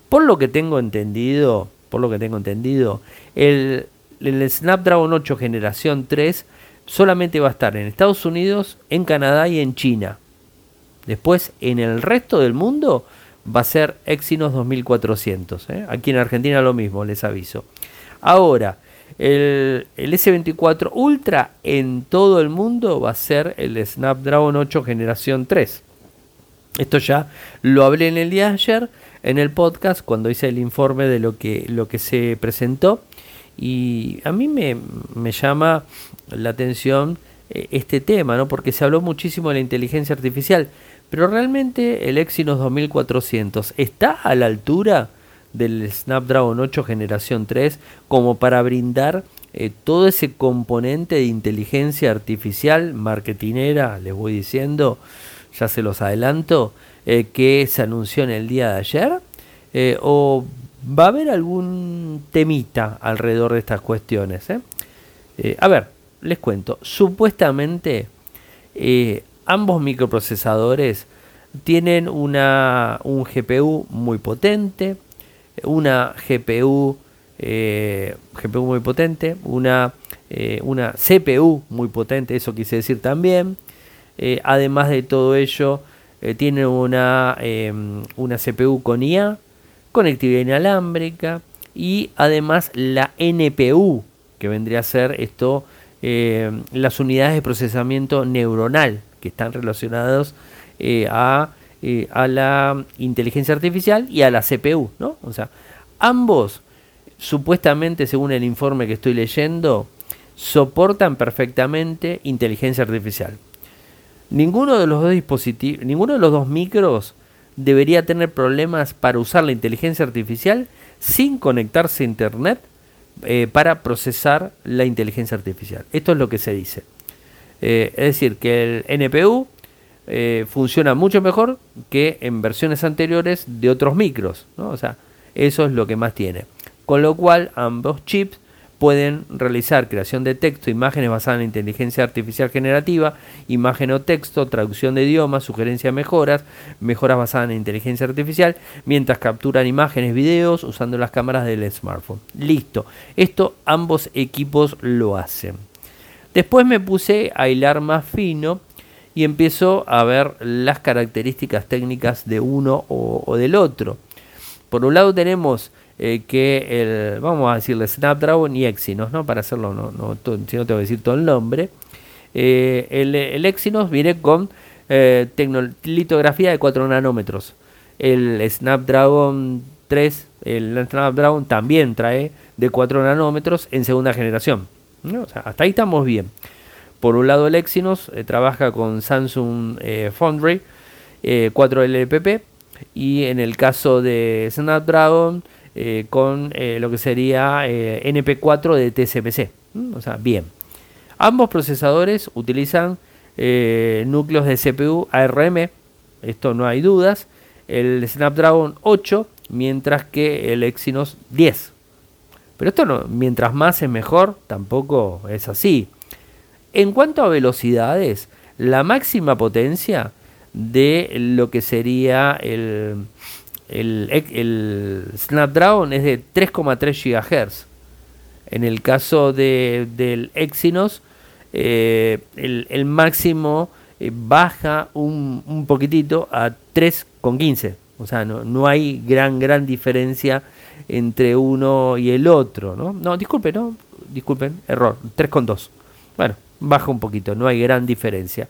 Por 0.08 0.24
lo 0.24 0.38
que 0.38 0.48
tengo 0.48 0.78
entendido, 0.78 1.68
por 1.88 2.00
lo 2.00 2.10
que 2.10 2.18
tengo 2.18 2.36
entendido, 2.36 3.00
el, 3.34 3.86
el 4.20 4.50
Snapdragon 4.50 5.12
8 5.12 5.36
generación 5.36 6.06
3 6.08 6.44
solamente 6.86 7.40
va 7.40 7.48
a 7.48 7.50
estar 7.50 7.76
en 7.76 7.86
Estados 7.86 8.24
Unidos, 8.24 8.78
en 8.90 9.04
Canadá 9.04 9.48
y 9.48 9.60
en 9.60 9.74
China. 9.74 10.18
Después, 11.06 11.52
en 11.60 11.78
el 11.78 12.02
resto 12.02 12.38
del 12.38 12.54
mundo, 12.54 13.04
va 13.54 13.60
a 13.60 13.64
ser 13.64 13.96
Exynos 14.06 14.52
2400. 14.52 15.70
¿eh? 15.70 15.86
Aquí 15.88 16.10
en 16.10 16.16
Argentina 16.16 16.60
lo 16.60 16.74
mismo, 16.74 17.04
les 17.04 17.22
aviso. 17.24 17.64
Ahora, 18.20 18.78
el, 19.18 19.86
el, 19.96 20.12
S24 20.12 20.90
Ultra 20.92 21.50
en 21.62 22.04
todo 22.08 22.40
el 22.40 22.48
mundo 22.48 23.00
va 23.00 23.10
a 23.10 23.14
ser 23.14 23.54
el 23.56 23.84
Snapdragon 23.86 24.56
8 24.56 24.82
generación 24.82 25.46
3. 25.46 25.82
Esto 26.78 26.98
ya 26.98 27.30
lo 27.62 27.84
hablé 27.84 28.08
en 28.08 28.18
el 28.18 28.30
día 28.30 28.48
de 28.48 28.54
ayer 28.54 28.90
en 29.22 29.38
el 29.38 29.50
podcast 29.50 30.02
cuando 30.02 30.30
hice 30.30 30.48
el 30.48 30.58
informe 30.58 31.04
de 31.06 31.18
lo 31.18 31.38
que, 31.38 31.64
lo 31.68 31.88
que 31.88 31.98
se 31.98 32.36
presentó. 32.40 33.00
Y 33.56 34.20
a 34.24 34.32
mí 34.32 34.48
me, 34.48 34.76
me 35.14 35.32
llama 35.32 35.84
la 36.30 36.50
atención 36.50 37.18
eh, 37.48 37.68
este 37.70 38.00
tema, 38.00 38.36
¿no? 38.36 38.48
porque 38.48 38.72
se 38.72 38.84
habló 38.84 39.00
muchísimo 39.00 39.48
de 39.48 39.54
la 39.54 39.60
inteligencia 39.60 40.14
artificial, 40.14 40.68
pero 41.10 41.28
realmente 41.28 42.08
el 42.08 42.18
Exynos 42.18 42.58
2400 42.58 43.74
está 43.76 44.10
a 44.10 44.34
la 44.34 44.46
altura 44.46 45.10
del 45.52 45.90
Snapdragon 45.90 46.60
8 46.60 46.84
generación 46.84 47.46
3 47.46 47.78
como 48.08 48.36
para 48.36 48.60
brindar 48.62 49.24
eh, 49.54 49.70
todo 49.84 50.06
ese 50.06 50.34
componente 50.34 51.14
de 51.14 51.24
inteligencia 51.24 52.10
artificial 52.10 52.92
marketinera, 52.92 53.98
les 53.98 54.12
voy 54.12 54.34
diciendo, 54.34 54.98
ya 55.58 55.68
se 55.68 55.82
los 55.82 56.02
adelanto, 56.02 56.72
eh, 57.04 57.26
que 57.32 57.66
se 57.70 57.82
anunció 57.82 58.24
en 58.24 58.30
el 58.30 58.48
día 58.48 58.72
de 58.72 58.78
ayer, 58.78 59.20
o 60.00 60.44
va 60.98 61.04
a 61.04 61.08
haber 61.08 61.28
algún 61.28 62.24
temita 62.32 62.98
alrededor 63.00 63.52
de 63.52 63.58
estas 63.58 63.80
cuestiones. 63.82 64.48
a 64.50 65.68
ver, 65.68 65.88
les 66.22 66.38
cuento, 66.38 66.78
supuestamente 66.82 68.06
eh, 68.74 69.22
ambos 69.46 69.80
microprocesadores 69.80 71.06
tienen 71.64 72.08
una, 72.08 73.00
un 73.04 73.24
GPU 73.24 73.86
muy 73.88 74.18
potente, 74.18 74.96
una 75.62 76.14
GPU, 76.28 76.98
eh, 77.38 78.16
GPU 78.34 78.66
muy 78.66 78.80
potente, 78.80 79.36
una, 79.44 79.94
eh, 80.28 80.60
una 80.62 80.92
CPU 80.92 81.62
muy 81.70 81.88
potente, 81.88 82.36
eso 82.36 82.54
quise 82.54 82.76
decir 82.76 83.00
también. 83.00 83.56
Además 84.44 84.88
de 84.88 85.02
todo 85.02 85.34
ello, 85.34 85.80
tiene 86.36 86.66
una, 86.66 87.36
em, 87.40 88.02
una 88.16 88.38
CPU 88.38 88.82
con 88.82 89.02
IA, 89.02 89.38
conectividad 89.92 90.40
inalámbrica 90.40 91.40
y 91.74 92.10
además 92.16 92.70
la 92.74 93.12
NPU, 93.18 94.04
que 94.38 94.48
vendría 94.48 94.80
a 94.80 94.82
ser 94.82 95.20
esto 95.20 95.64
eh, 96.02 96.50
las 96.72 97.00
unidades 97.00 97.34
de 97.34 97.42
procesamiento 97.42 98.24
neuronal 98.24 99.00
que 99.20 99.28
están 99.28 99.52
relacionados 99.52 100.34
eh, 100.78 101.08
a, 101.10 101.50
eh, 101.82 102.06
a, 102.12 102.28
la 102.28 102.84
inteligencia 102.98 103.54
artificial 103.54 104.06
y 104.10 104.22
a 104.22 104.30
la 104.30 104.42
CPU, 104.42 104.90
¿no? 104.98 105.16
O 105.22 105.32
sea, 105.32 105.48
ambos, 105.98 106.60
supuestamente, 107.18 108.06
según 108.06 108.32
el 108.32 108.44
informe 108.44 108.86
que 108.86 108.92
estoy 108.92 109.14
leyendo, 109.14 109.88
soportan 110.34 111.16
perfectamente 111.16 112.20
inteligencia 112.24 112.84
artificial. 112.84 113.38
Ninguno 114.30 114.78
de 114.78 114.86
los 114.86 115.02
dos 115.02 115.12
dispositivos, 115.12 115.84
ninguno 115.84 116.14
de 116.14 116.18
los 116.18 116.32
dos 116.32 116.48
micros 116.48 117.14
debería 117.56 118.04
tener 118.04 118.32
problemas 118.32 118.92
para 118.94 119.18
usar 119.18 119.44
la 119.44 119.52
inteligencia 119.52 120.04
artificial 120.04 120.68
sin 120.98 121.38
conectarse 121.38 122.02
a 122.02 122.06
internet 122.06 122.60
eh, 123.22 123.48
para 123.50 123.82
procesar 123.82 124.52
la 124.64 124.84
inteligencia 124.84 125.36
artificial. 125.36 125.84
Esto 125.92 126.12
es 126.12 126.18
lo 126.18 126.28
que 126.28 126.38
se 126.38 126.52
dice. 126.52 126.82
Eh, 127.62 127.92
es 127.96 128.04
decir, 128.04 128.36
que 128.36 128.84
el 128.88 129.00
NPU 129.00 129.48
eh, 130.06 130.44
funciona 130.48 130.94
mucho 130.94 131.22
mejor 131.22 131.58
que 131.88 132.18
en 132.20 132.42
versiones 132.42 132.84
anteriores 132.84 133.44
de 133.46 133.70
otros 133.70 133.96
micros. 133.96 134.46
O 134.56 134.76
sea, 134.76 134.96
eso 135.34 135.64
es 135.64 135.72
lo 135.72 135.86
que 135.86 135.96
más 135.96 136.14
tiene. 136.14 136.44
Con 136.84 137.02
lo 137.02 137.14
cual, 137.14 137.50
ambos 137.54 138.04
chips 138.04 138.38
pueden 138.78 139.24
realizar 139.30 139.88
creación 139.88 140.24
de 140.24 140.34
texto, 140.34 140.70
imágenes 140.70 141.10
basadas 141.10 141.40
en 141.40 141.46
inteligencia 141.46 142.04
artificial 142.04 142.50
generativa, 142.50 143.14
imagen 143.48 143.90
o 143.90 144.02
texto, 144.02 144.46
traducción 144.46 144.94
de 144.94 145.04
idiomas, 145.04 145.44
sugerencia 145.44 145.88
de 145.88 145.92
mejoras, 145.92 146.44
mejoras 146.80 147.16
basadas 147.16 147.50
en 147.50 147.56
inteligencia 147.56 148.06
artificial, 148.06 148.56
mientras 148.84 149.18
capturan 149.18 149.66
imágenes, 149.66 150.14
videos 150.14 150.62
usando 150.62 150.98
las 150.98 151.10
cámaras 151.10 151.46
del 151.46 151.70
smartphone. 151.70 152.20
Listo. 152.38 152.84
Esto 153.16 153.54
ambos 153.64 154.10
equipos 154.12 154.76
lo 154.80 155.16
hacen. 155.16 155.56
Después 156.34 156.66
me 156.66 156.80
puse 156.80 157.32
a 157.34 157.48
hilar 157.48 157.80
más 157.80 158.04
fino 158.04 158.60
y 159.14 159.24
empiezo 159.24 159.84
a 159.86 160.04
ver 160.04 160.34
las 160.40 160.80
características 160.80 161.64
técnicas 161.64 162.26
de 162.26 162.40
uno 162.40 162.84
o, 162.88 163.22
o 163.24 163.36
del 163.36 163.54
otro. 163.54 163.96
Por 164.68 164.84
un 164.84 164.92
lado 164.92 165.14
tenemos 165.14 165.70
eh, 165.98 166.22
que 166.26 167.14
el, 167.14 167.20
vamos 167.20 167.50
a 167.50 167.54
decirle 167.54 167.88
Snapdragon 167.88 168.54
y 168.54 168.66
Exynos, 168.66 169.12
¿no? 169.12 169.24
Para 169.24 169.40
hacerlo, 169.40 169.72
no, 169.72 169.92
no, 169.92 170.16
si 170.46 170.56
no 170.56 170.66
te 170.66 170.74
voy 170.74 170.80
a 170.80 170.82
decir 170.82 171.02
todo 171.02 171.14
el 171.14 171.24
nombre. 171.24 171.70
Eh, 172.34 172.86
el, 172.90 173.44
Exynos 173.46 173.90
viene 173.90 174.20
con 174.20 174.50
eh, 174.90 175.26
litografía 175.84 176.50
de 176.50 176.58
4 176.58 176.88
nanómetros. 176.88 177.54
El 177.98 178.46
Snapdragon 178.50 179.62
3, 179.88 180.26
el 180.44 180.86
Snapdragon 180.90 181.46
también 181.46 181.94
trae 181.94 182.30
de 182.58 182.68
4 182.68 183.02
nanómetros 183.02 183.68
en 183.70 183.86
segunda 183.86 184.12
generación. 184.12 184.68
Hasta 185.44 185.64
ahí 185.64 185.70
estamos 185.70 186.04
bien. 186.04 186.30
Por 187.00 187.16
un 187.16 187.26
lado 187.26 187.46
el 187.46 187.54
Exynos 187.54 188.10
trabaja 188.26 188.70
con 188.72 189.00
Samsung 189.00 189.78
Foundry 190.12 190.60
4LPP 191.22 192.40
y 192.94 193.24
en 193.24 193.38
el 193.38 193.56
caso 193.56 194.02
de 194.02 194.48
Snapdragon 194.50 195.42
eh, 195.78 196.06
con 196.08 196.52
eh, 196.54 196.78
lo 196.80 196.90
que 196.90 196.96
sería 196.96 197.68
eh, 197.68 198.00
NP4 198.10 198.76
de 198.76 198.90
TSMC. 198.90 199.50
O 199.94 200.00
sea, 200.00 200.16
bien. 200.16 200.46
Ambos 201.18 201.50
procesadores 201.50 202.30
utilizan 202.32 202.96
núcleos 203.36 204.46
de 204.46 204.56
CPU 204.56 205.06
ARM, 205.12 205.68
esto 206.22 206.54
no 206.54 206.66
hay 206.66 206.80
dudas. 206.80 207.26
El 207.68 208.08
Snapdragon 208.08 208.76
8, 208.80 209.26
mientras 209.50 210.04
que 210.04 210.54
el 210.54 210.62
Exynos 210.62 211.18
10. 211.28 211.72
Pero 212.56 212.68
esto 212.70 212.86
no, 212.86 213.04
mientras 213.10 213.52
más 213.52 213.82
es 213.82 213.90
mejor, 213.90 214.38
tampoco 214.46 215.20
es 215.28 215.46
así. 215.46 215.88
En 216.72 216.92
cuanto 216.92 217.22
a 217.22 217.28
velocidades, 217.28 218.30
la 218.56 218.82
máxima 218.82 219.36
potencia 219.36 220.12
de 220.54 221.10
lo 221.18 221.50
que 221.50 221.60
sería 221.60 222.32
el, 222.40 223.04
el, 223.68 225.04
Snapdragon 225.16 225.92
es 225.92 226.02
de 226.02 226.22
3,3 226.34 227.20
GHz. 227.20 227.66
En 228.48 228.64
el 228.64 228.80
caso 228.80 229.32
de, 229.32 229.88
del 229.96 230.30
Exynos, 230.34 231.02
eh, 231.52 232.18
el, 232.36 232.84
máximo 232.84 233.70
eh, 233.98 234.10
baja 234.12 234.88
un, 234.94 235.42
un, 235.46 235.66
poquitito 235.66 236.28
a 236.30 236.50
3,15. 236.74 237.74
O 237.98 238.06
sea, 238.06 238.24
no, 238.24 238.44
no, 238.44 238.66
hay 238.66 239.02
gran, 239.06 239.38
gran 239.38 239.66
diferencia 239.66 240.42
entre 240.88 241.34
uno 241.34 241.98
y 241.98 242.10
el 242.10 242.28
otro. 242.28 242.76
No, 242.76 242.92
no 242.92 243.16
disculpen, 243.16 243.54
no, 243.54 243.76
disculpen, 244.08 244.60
error, 244.68 244.96
3,2. 245.16 245.68
Bueno, 246.16 246.34
baja 246.60 246.90
un 246.90 247.00
poquito, 247.00 247.34
no 247.34 247.46
hay 247.46 247.60
gran 247.60 247.86
diferencia. 247.86 248.48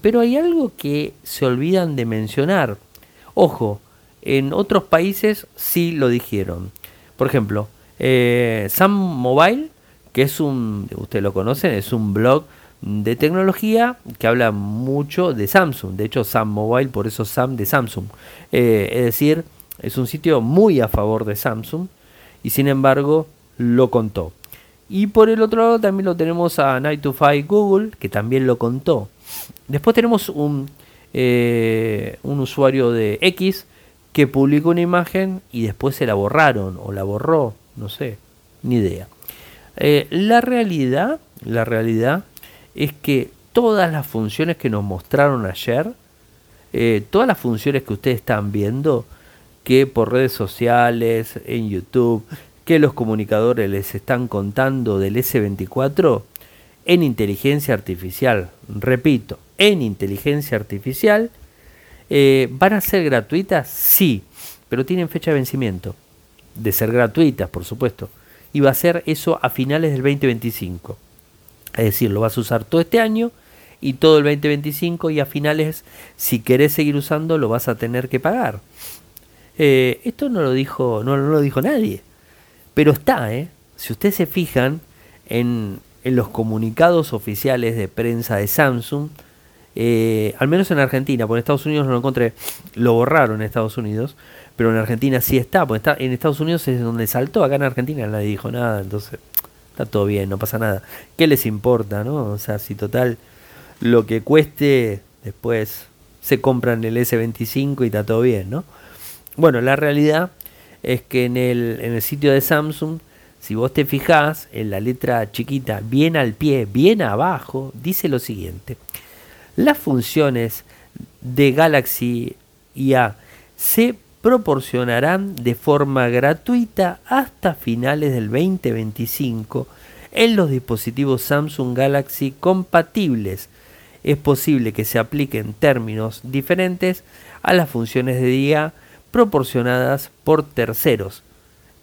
pero 0.00 0.20
hay 0.20 0.36
algo 0.36 0.72
que 0.76 1.12
se 1.22 1.46
olvidan 1.46 1.96
de 1.96 2.06
mencionar. 2.06 2.76
Ojo, 3.34 3.80
en 4.22 4.52
otros 4.52 4.84
países 4.84 5.46
sí 5.56 5.92
lo 5.92 6.08
dijeron. 6.08 6.70
Por 7.16 7.26
ejemplo, 7.26 7.68
eh, 7.98 8.68
Sam 8.70 8.92
Mobile, 8.92 9.68
que 10.12 10.22
es 10.22 10.40
un, 10.40 10.88
ustedes 10.96 11.22
lo 11.22 11.32
conocen, 11.32 11.72
es 11.72 11.92
un 11.92 12.14
blog 12.14 12.44
de 12.82 13.16
tecnología 13.16 13.96
que 14.18 14.26
habla 14.26 14.52
mucho 14.52 15.32
de 15.32 15.46
Samsung. 15.46 15.96
De 15.96 16.04
hecho, 16.04 16.24
Sam 16.24 16.48
Mobile, 16.48 16.88
por 16.88 17.06
eso 17.06 17.24
Sam 17.24 17.56
de 17.56 17.66
Samsung. 17.66 18.06
Eh, 18.52 18.90
es 18.92 19.04
decir, 19.04 19.44
es 19.82 19.98
un 19.98 20.06
sitio 20.06 20.40
muy 20.40 20.80
a 20.80 20.88
favor 20.88 21.24
de 21.24 21.36
Samsung 21.36 21.88
y 22.42 22.50
sin 22.50 22.68
embargo 22.68 23.26
lo 23.58 23.90
contó. 23.90 24.32
Y 24.88 25.06
por 25.06 25.28
el 25.28 25.42
otro 25.42 25.62
lado 25.62 25.78
también 25.78 26.06
lo 26.06 26.16
tenemos 26.16 26.58
a 26.58 26.80
Night 26.80 27.00
to 27.00 27.12
Five 27.12 27.42
Google, 27.42 27.90
que 27.98 28.08
también 28.08 28.46
lo 28.46 28.58
contó. 28.58 29.08
Después 29.68 29.94
tenemos 29.94 30.28
un, 30.28 30.68
eh, 31.12 32.18
un 32.22 32.40
usuario 32.40 32.90
de 32.90 33.18
X 33.20 33.66
que 34.12 34.26
publicó 34.26 34.70
una 34.70 34.80
imagen 34.80 35.42
y 35.52 35.62
después 35.62 35.94
se 35.94 36.06
la 36.06 36.14
borraron 36.14 36.78
o 36.82 36.90
la 36.90 37.04
borró, 37.04 37.54
no 37.76 37.88
sé, 37.88 38.18
ni 38.62 38.76
idea. 38.76 39.06
Eh, 39.76 40.08
la 40.10 40.40
realidad, 40.40 41.20
la 41.44 41.64
realidad 41.64 42.24
es 42.74 42.92
que 42.92 43.30
todas 43.52 43.92
las 43.92 44.06
funciones 44.06 44.56
que 44.56 44.70
nos 44.70 44.82
mostraron 44.82 45.46
ayer 45.46 45.94
eh, 46.72 47.02
todas 47.10 47.26
las 47.26 47.38
funciones 47.38 47.82
que 47.82 47.92
ustedes 47.94 48.18
están 48.18 48.52
viendo, 48.52 49.04
que 49.64 49.86
por 49.86 50.12
redes 50.12 50.32
sociales, 50.32 51.38
en 51.44 51.68
YouTube, 51.68 52.24
que 52.64 52.78
los 52.78 52.92
comunicadores 52.92 53.68
les 53.68 53.94
están 53.94 54.28
contando 54.28 54.98
del 54.98 55.16
S24, 55.16 56.22
en 56.86 57.02
inteligencia 57.02 57.74
artificial, 57.74 58.50
repito, 58.68 59.38
en 59.58 59.82
inteligencia 59.82 60.56
artificial, 60.56 61.30
eh, 62.08 62.48
¿van 62.50 62.72
a 62.72 62.80
ser 62.80 63.04
gratuitas? 63.04 63.68
Sí, 63.68 64.22
pero 64.68 64.86
tienen 64.86 65.08
fecha 65.08 65.30
de 65.30 65.36
vencimiento, 65.36 65.94
de 66.54 66.72
ser 66.72 66.92
gratuitas, 66.92 67.48
por 67.50 67.64
supuesto, 67.64 68.08
y 68.52 68.60
va 68.60 68.70
a 68.70 68.74
ser 68.74 69.02
eso 69.06 69.38
a 69.42 69.50
finales 69.50 69.92
del 69.92 70.02
2025. 70.02 70.96
Es 71.74 71.84
decir, 71.84 72.10
lo 72.10 72.20
vas 72.20 72.36
a 72.36 72.40
usar 72.40 72.64
todo 72.64 72.80
este 72.80 73.00
año 73.00 73.30
y 73.80 73.94
todo 73.94 74.18
el 74.18 74.24
2025 74.24 75.10
y 75.10 75.20
a 75.20 75.26
finales, 75.26 75.84
si 76.16 76.40
querés 76.40 76.72
seguir 76.72 76.96
usando, 76.96 77.38
lo 77.38 77.48
vas 77.48 77.68
a 77.68 77.76
tener 77.76 78.08
que 78.08 78.20
pagar. 78.20 78.60
Eh, 79.62 80.00
esto 80.04 80.30
no 80.30 80.40
lo 80.40 80.52
dijo, 80.52 81.02
no, 81.04 81.18
lo 81.18 81.38
dijo 81.42 81.60
nadie, 81.60 82.00
pero 82.72 82.92
está, 82.92 83.30
¿eh? 83.34 83.48
Si 83.76 83.92
ustedes 83.92 84.14
se 84.14 84.24
fijan 84.24 84.80
en, 85.26 85.80
en 86.02 86.16
los 86.16 86.28
comunicados 86.28 87.12
oficiales 87.12 87.76
de 87.76 87.86
prensa 87.86 88.36
de 88.36 88.46
Samsung, 88.46 89.10
eh, 89.76 90.34
al 90.38 90.48
menos 90.48 90.70
en 90.70 90.78
Argentina, 90.78 91.26
porque 91.26 91.40
en 91.40 91.40
Estados 91.40 91.66
Unidos 91.66 91.84
no 91.84 91.92
lo 91.92 91.98
encontré, 91.98 92.32
lo 92.74 92.94
borraron 92.94 93.42
en 93.42 93.42
Estados 93.42 93.76
Unidos, 93.76 94.16
pero 94.56 94.70
en 94.70 94.78
Argentina 94.78 95.20
sí 95.20 95.36
está, 95.36 95.66
porque 95.66 95.76
está, 95.76 95.94
en 96.02 96.12
Estados 96.12 96.40
Unidos 96.40 96.66
es 96.66 96.80
donde 96.80 97.06
saltó, 97.06 97.44
acá 97.44 97.56
en 97.56 97.64
Argentina 97.64 98.06
nadie 98.06 98.28
dijo 98.28 98.50
nada, 98.50 98.80
entonces 98.80 99.20
está 99.72 99.84
todo 99.84 100.06
bien, 100.06 100.30
no 100.30 100.38
pasa 100.38 100.58
nada. 100.58 100.82
¿Qué 101.18 101.26
les 101.26 101.44
importa, 101.44 102.02
no? 102.02 102.30
O 102.30 102.38
sea, 102.38 102.58
si 102.58 102.74
total 102.74 103.18
lo 103.80 104.06
que 104.06 104.22
cueste, 104.22 105.02
después 105.22 105.84
se 106.22 106.40
compran 106.40 106.82
el 106.82 106.96
S25 106.96 107.82
y 107.82 107.86
está 107.88 108.04
todo 108.04 108.22
bien, 108.22 108.48
¿no? 108.48 108.64
Bueno, 109.40 109.62
la 109.62 109.74
realidad 109.74 110.32
es 110.82 111.00
que 111.00 111.24
en 111.24 111.38
el, 111.38 111.78
en 111.80 111.94
el 111.94 112.02
sitio 112.02 112.30
de 112.30 112.42
Samsung, 112.42 112.98
si 113.40 113.54
vos 113.54 113.72
te 113.72 113.86
fijás 113.86 114.48
en 114.52 114.68
la 114.68 114.80
letra 114.80 115.32
chiquita, 115.32 115.80
bien 115.82 116.14
al 116.14 116.34
pie, 116.34 116.68
bien 116.70 117.00
abajo, 117.00 117.72
dice 117.72 118.10
lo 118.10 118.18
siguiente. 118.18 118.76
Las 119.56 119.78
funciones 119.78 120.64
de 121.22 121.52
Galaxy 121.52 122.36
IA 122.74 123.16
se 123.56 123.94
proporcionarán 124.20 125.36
de 125.36 125.54
forma 125.54 126.08
gratuita 126.08 127.00
hasta 127.06 127.54
finales 127.54 128.12
del 128.12 128.28
2025 128.28 129.66
en 130.12 130.36
los 130.36 130.50
dispositivos 130.50 131.22
Samsung 131.22 131.74
Galaxy 131.74 132.34
compatibles. 132.38 133.48
Es 134.04 134.18
posible 134.18 134.74
que 134.74 134.84
se 134.84 134.98
apliquen 134.98 135.54
términos 135.54 136.20
diferentes 136.24 137.04
a 137.40 137.54
las 137.54 137.70
funciones 137.70 138.20
de 138.20 138.36
IA 138.36 138.74
proporcionadas 139.10 140.10
por 140.24 140.42
terceros. 140.42 141.22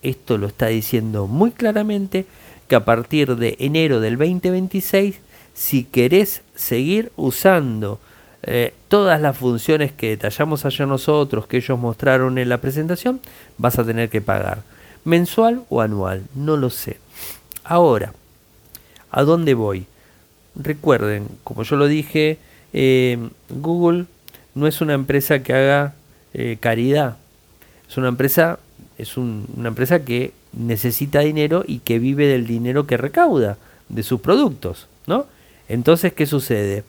Esto 0.02 0.38
lo 0.38 0.48
está 0.48 0.68
diciendo 0.68 1.28
muy 1.28 1.52
claramente 1.52 2.26
que 2.68 2.76
a 2.76 2.86
partir 2.86 3.36
de 3.36 3.56
enero 3.60 4.00
del 4.00 4.18
2026, 4.18 5.20
si 5.54 5.84
querés 5.84 6.42
seguir 6.56 7.12
usando 7.16 8.00
eh, 8.44 8.74
todas 8.88 9.20
las 9.20 9.38
funciones 9.38 9.92
que 9.92 10.10
detallamos 10.10 10.66
ayer 10.66 10.88
nosotros, 10.88 11.48
que 11.48 11.58
ellos 11.58 11.80
mostraron 11.80 12.38
en 12.38 12.50
la 12.50 12.60
presentación, 12.60 13.20
vas 13.58 13.80
a 13.80 13.84
tener 13.84 14.10
que 14.10 14.22
pagar. 14.22 14.62
Mensual 15.04 15.64
o 15.70 15.82
anual, 15.82 16.24
no 16.36 16.58
lo 16.58 16.70
sé. 16.70 16.98
Ahora, 17.64 18.14
¿a 19.12 19.24
dónde 19.24 19.54
voy? 19.54 19.88
Recuerden, 20.56 21.28
como 21.44 21.64
yo 21.64 21.76
lo 21.76 21.88
dije, 21.88 22.38
eh, 22.74 23.18
Google 23.50 24.06
no 24.56 24.68
es 24.68 24.82
una 24.82 24.94
empresa 24.94 25.44
que 25.44 25.54
haga 25.54 25.94
eh, 26.34 26.58
caridad. 26.60 27.18
Es 27.90 27.98
una 27.98 28.10
empresa, 28.10 28.60
es 28.98 29.18
una 29.18 29.68
empresa 29.68 30.04
que 30.04 30.34
necesita 30.54 31.20
dinero 31.22 31.64
y 31.66 31.80
que 31.80 32.00
vive 32.00 32.28
del 32.28 32.48
dinero 32.48 32.88
que 32.88 32.98
recauda 32.98 33.58
de 33.90 34.04
sus 34.04 34.20
productos, 34.22 34.88
¿no? 35.06 35.26
Entonces, 35.70 36.14
¿qué 36.14 36.26
sucede? 36.26 36.84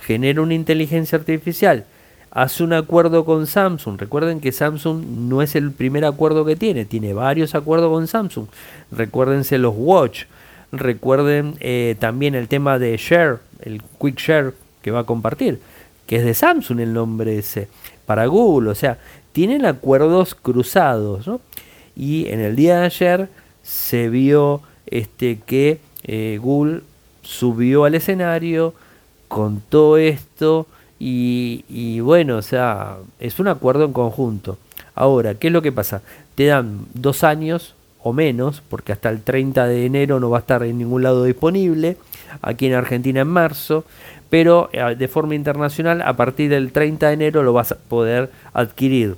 Genera 0.00 0.42
una 0.42 0.54
inteligencia 0.54 1.18
artificial, 1.18 1.84
hace 2.30 2.62
un 2.62 2.72
acuerdo 2.72 3.24
con 3.24 3.46
Samsung. 3.46 3.98
Recuerden 3.98 4.40
que 4.40 4.52
Samsung 4.52 5.04
no 5.04 5.42
es 5.42 5.54
el 5.54 5.72
primer 5.72 6.04
acuerdo 6.04 6.44
que 6.44 6.56
tiene, 6.56 6.84
tiene 6.84 7.12
varios 7.12 7.54
acuerdos 7.54 7.90
con 7.90 8.06
Samsung. 8.06 8.46
Recuérdense 8.90 9.58
los 9.58 9.74
Watch, 9.76 10.24
recuerden 10.72 11.54
eh, 11.60 11.96
también 11.98 12.34
el 12.34 12.48
tema 12.48 12.78
de 12.78 12.96
Share, 12.96 13.38
el 13.60 13.82
Quick 14.00 14.18
Share 14.18 14.54
que 14.82 14.90
va 14.90 15.00
a 15.00 15.04
compartir, 15.04 15.60
que 16.06 16.16
es 16.16 16.24
de 16.24 16.34
Samsung 16.34 16.80
el 16.80 16.92
nombre 16.92 17.38
ese 17.38 17.68
para 18.06 18.26
Google, 18.26 18.70
o 18.70 18.74
sea, 18.74 18.98
tienen 19.32 19.66
acuerdos 19.66 20.34
cruzados, 20.34 21.26
¿no? 21.26 21.40
Y 21.96 22.28
en 22.28 22.40
el 22.40 22.56
día 22.56 22.80
de 22.80 22.86
ayer 22.86 23.28
se 23.62 24.08
vio 24.08 24.62
este, 24.86 25.38
que 25.44 25.80
eh, 26.04 26.38
Google 26.40 26.82
subió 27.22 27.84
al 27.84 27.94
escenario, 27.94 28.74
contó 29.28 29.96
esto 29.96 30.66
y, 30.98 31.64
y, 31.68 32.00
bueno, 32.00 32.36
o 32.36 32.42
sea, 32.42 32.96
es 33.18 33.38
un 33.40 33.48
acuerdo 33.48 33.84
en 33.84 33.92
conjunto. 33.92 34.58
Ahora, 34.94 35.34
¿qué 35.34 35.48
es 35.48 35.52
lo 35.52 35.62
que 35.62 35.72
pasa? 35.72 36.02
Te 36.34 36.46
dan 36.46 36.86
dos 36.94 37.24
años 37.24 37.74
o 38.02 38.12
menos, 38.12 38.62
porque 38.68 38.92
hasta 38.92 39.08
el 39.08 39.22
30 39.22 39.66
de 39.66 39.86
enero 39.86 40.20
no 40.20 40.28
va 40.28 40.38
a 40.38 40.40
estar 40.40 40.62
en 40.62 40.78
ningún 40.78 41.02
lado 41.02 41.24
disponible, 41.24 41.96
aquí 42.42 42.66
en 42.66 42.74
Argentina 42.74 43.22
en 43.22 43.28
marzo, 43.28 43.84
pero 44.34 44.68
eh, 44.72 44.96
de 44.98 45.06
forma 45.06 45.36
internacional 45.36 46.02
a 46.02 46.16
partir 46.16 46.50
del 46.50 46.72
30 46.72 47.06
de 47.06 47.12
enero 47.12 47.44
lo 47.44 47.52
vas 47.52 47.70
a 47.70 47.76
poder 47.76 48.32
adquirir. 48.52 49.14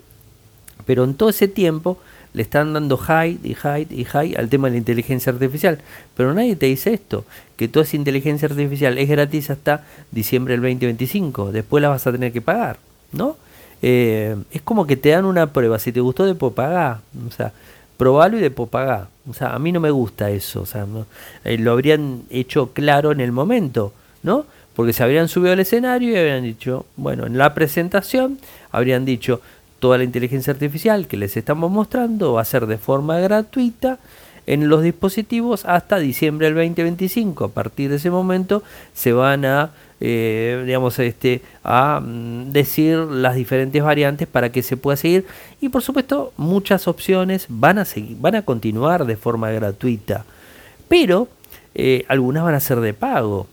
Pero 0.85 1.05
en 1.05 1.15
todo 1.15 1.31
ese 1.31 1.49
tiempo 1.49 1.97
le 2.35 2.43
están 2.43 2.75
dando 2.75 2.99
high 2.99 3.39
y 3.43 3.55
high 3.55 3.87
y 3.89 4.05
high 4.05 4.35
al 4.35 4.51
tema 4.51 4.69
de 4.69 4.73
la 4.73 4.77
inteligencia 4.77 5.33
artificial. 5.33 5.79
Pero 6.19 6.35
nadie 6.35 6.55
te 6.55 6.67
dice 6.67 6.93
esto, 6.93 7.25
que 7.57 7.67
toda 7.67 7.85
esa 7.85 7.97
inteligencia 7.97 8.47
artificial 8.47 8.99
es 8.99 9.09
gratis 9.09 9.49
hasta 9.49 9.87
diciembre 10.11 10.53
del 10.53 10.61
2025, 10.61 11.51
después 11.51 11.81
la 11.81 11.89
vas 11.89 12.07
a 12.07 12.13
tener 12.13 12.31
que 12.31 12.43
pagar, 12.43 12.77
¿no? 13.13 13.39
Eh, 13.81 14.37
es 14.51 14.61
como 14.61 14.87
que 14.87 14.99
te 14.99 15.09
dan 15.09 15.25
una 15.25 15.51
prueba, 15.51 15.79
si 15.79 15.93
te 15.93 16.01
gustó 16.01 16.27
después 16.27 16.53
pagá, 16.53 17.01
o 17.27 17.31
sea, 17.31 17.55
probalo 17.97 18.37
y 18.37 18.43
después 18.43 18.69
pagá. 18.69 19.09
O 19.31 19.33
sea, 19.33 19.55
a 19.55 19.59
mí 19.59 19.73
no 19.73 19.81
me 19.81 19.91
gusta 19.91 20.29
eso, 20.29 20.61
o 20.61 20.67
sea, 20.67 20.87
eh, 21.45 21.57
lo 21.57 21.73
habrían 21.73 22.25
hecho 22.29 22.75
claro 22.75 23.13
en 23.13 23.23
el 23.23 23.33
momento, 23.33 23.95
¿no? 24.23 24.45
Porque 24.77 24.93
se 24.93 25.03
habrían 25.03 25.29
subido 25.29 25.55
al 25.55 25.61
escenario 25.61 26.13
y 26.13 26.17
habrían 26.17 26.45
dicho, 26.45 26.85
bueno, 26.97 27.27
en 27.27 27.39
la 27.39 27.55
presentación 27.55 28.39
habrían 28.71 29.07
dicho, 29.07 29.41
toda 29.79 29.99
la 29.99 30.05
inteligencia 30.05 30.53
artificial 30.53 31.07
que 31.07 31.17
les 31.17 31.37
estamos 31.37 31.71
mostrando 31.71 32.35
va 32.35 32.43
a 32.43 32.45
ser 32.45 32.67
de 32.67 32.79
forma 32.79 33.19
gratuita 33.19 33.99
en 34.47 34.69
los 34.69 34.83
dispositivos 34.83 35.65
hasta 35.65 35.99
diciembre 35.99 36.47
del 36.47 36.55
2025. 36.55 37.47
A 37.47 37.49
partir 37.49 37.91
de 37.91 37.97
ese 37.97 38.11
momento 38.11 38.63
se 38.95 39.13
van 39.13 39.45
a, 39.45 39.71
eh, 40.01 40.63
digamos, 40.67 40.99
este, 40.99 41.43
a 41.65 42.01
mm, 42.01 42.53
decir 42.53 42.99
las 42.99 43.35
diferentes 43.35 43.83
variantes 43.83 44.29
para 44.29 44.53
que 44.53 44.63
se 44.63 44.77
pueda 44.77 44.97
seguir 44.97 45.27
y 45.61 45.69
por 45.69 45.83
supuesto 45.83 46.33
muchas 46.37 46.87
opciones 46.87 47.47
van 47.49 47.79
a 47.79 47.85
seguir, 47.85 48.17
van 48.21 48.37
a 48.37 48.43
continuar 48.43 49.05
de 49.05 49.17
forma 49.17 49.51
gratuita, 49.51 50.25
pero 50.89 51.29
eh, 51.75 52.05
algunas 52.09 52.45
van 52.45 52.55
a 52.55 52.61
ser 52.61 52.81
de 52.81 52.95
pago. 52.95 53.47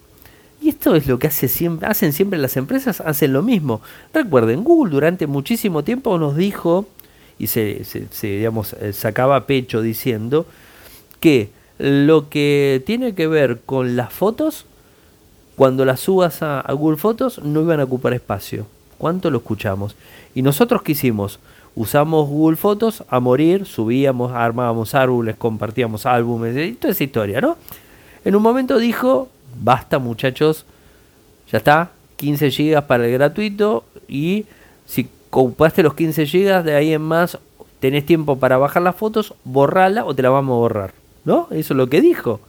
Y 0.64 0.70
esto 0.70 0.96
es 0.96 1.08
lo 1.08 1.20
que 1.20 1.30
siempre, 1.30 1.90
hacen 1.90 2.14
siempre 2.14 2.40
las 2.40 2.56
empresas, 2.56 3.02
hacen 3.02 3.34
lo 3.34 3.42
mismo. 3.42 3.82
Recuerden, 4.14 4.64
Google 4.64 4.94
durante 4.94 5.28
muchísimo 5.28 5.84
tiempo 5.84 6.18
nos 6.18 6.38
dijo, 6.38 6.88
y 7.38 7.48
se, 7.48 7.84
se, 7.84 8.28
digamos, 8.28 8.72
eh, 8.80 8.94
sacaba 8.94 9.46
pecho 9.46 9.82
diciendo, 9.82 10.46
que 11.20 11.50
lo 11.80 12.30
que 12.30 12.82
tiene 12.86 13.14
que 13.14 13.28
ver 13.28 13.60
con 13.66 13.98
las 13.98 14.14
fotos, 14.14 14.66
cuando 15.58 15.84
las 15.84 16.00
subas 16.00 16.42
a, 16.42 16.66
Google 16.72 16.96
Fotos, 16.96 17.44
no 17.44 17.62
iban 17.62 17.82
a 17.82 17.84
ocupar 17.84 18.14
espacio. 18.14 18.66
¿Cuánto 18.98 19.30
lo 19.30 19.40
escuchamos? 19.40 19.98
Y 20.34 20.44
nosotros 20.44 20.82
qué 20.82 20.94
hicimos? 20.94 21.40
Usamos 21.76 22.30
Google 22.30 22.56
Fotos 22.56 23.04
a 23.10 23.20
morir, 23.20 23.66
subíamos, 23.66 24.32
armábamos 24.32 24.96
árboles, 24.96 25.36
compartíamos 25.36 26.06
álbumes, 26.06 26.80
toda 26.80 26.94
esa 26.94 27.04
historia, 27.04 27.42
¿no? 27.42 27.58
En 28.24 28.34
un 28.34 28.42
momento 28.42 28.78
dijo, 28.78 29.28
basta 29.62 30.00
muchachos, 30.00 30.66
ya 31.52 31.58
está, 31.60 31.92
15 32.18 32.50
GB 32.50 32.82
para 32.88 33.06
el 33.06 33.14
gratuito 33.14 33.84
y 34.08 34.46
si 34.86 35.08
ocupaste 35.30 35.84
los 35.84 35.94
15 35.94 36.26
GB 36.26 36.64
de 36.64 36.76
ahí 36.76 36.94
en 36.94 37.02
más 37.02 37.38
tenés 37.80 38.06
tiempo 38.06 38.38
para 38.38 38.58
bajar 38.58 38.82
las 38.82 38.96
fotos, 38.96 39.34
borrala 39.44 40.06
o 40.06 40.16
te 40.16 40.22
la 40.22 40.30
vamos 40.30 40.54
a 40.54 40.60
borrar, 40.60 40.94
¿no? 41.26 41.48
Eso 41.52 41.74
es 41.74 41.78
lo 41.78 41.88
que 41.88 42.00
dijo 42.00 42.40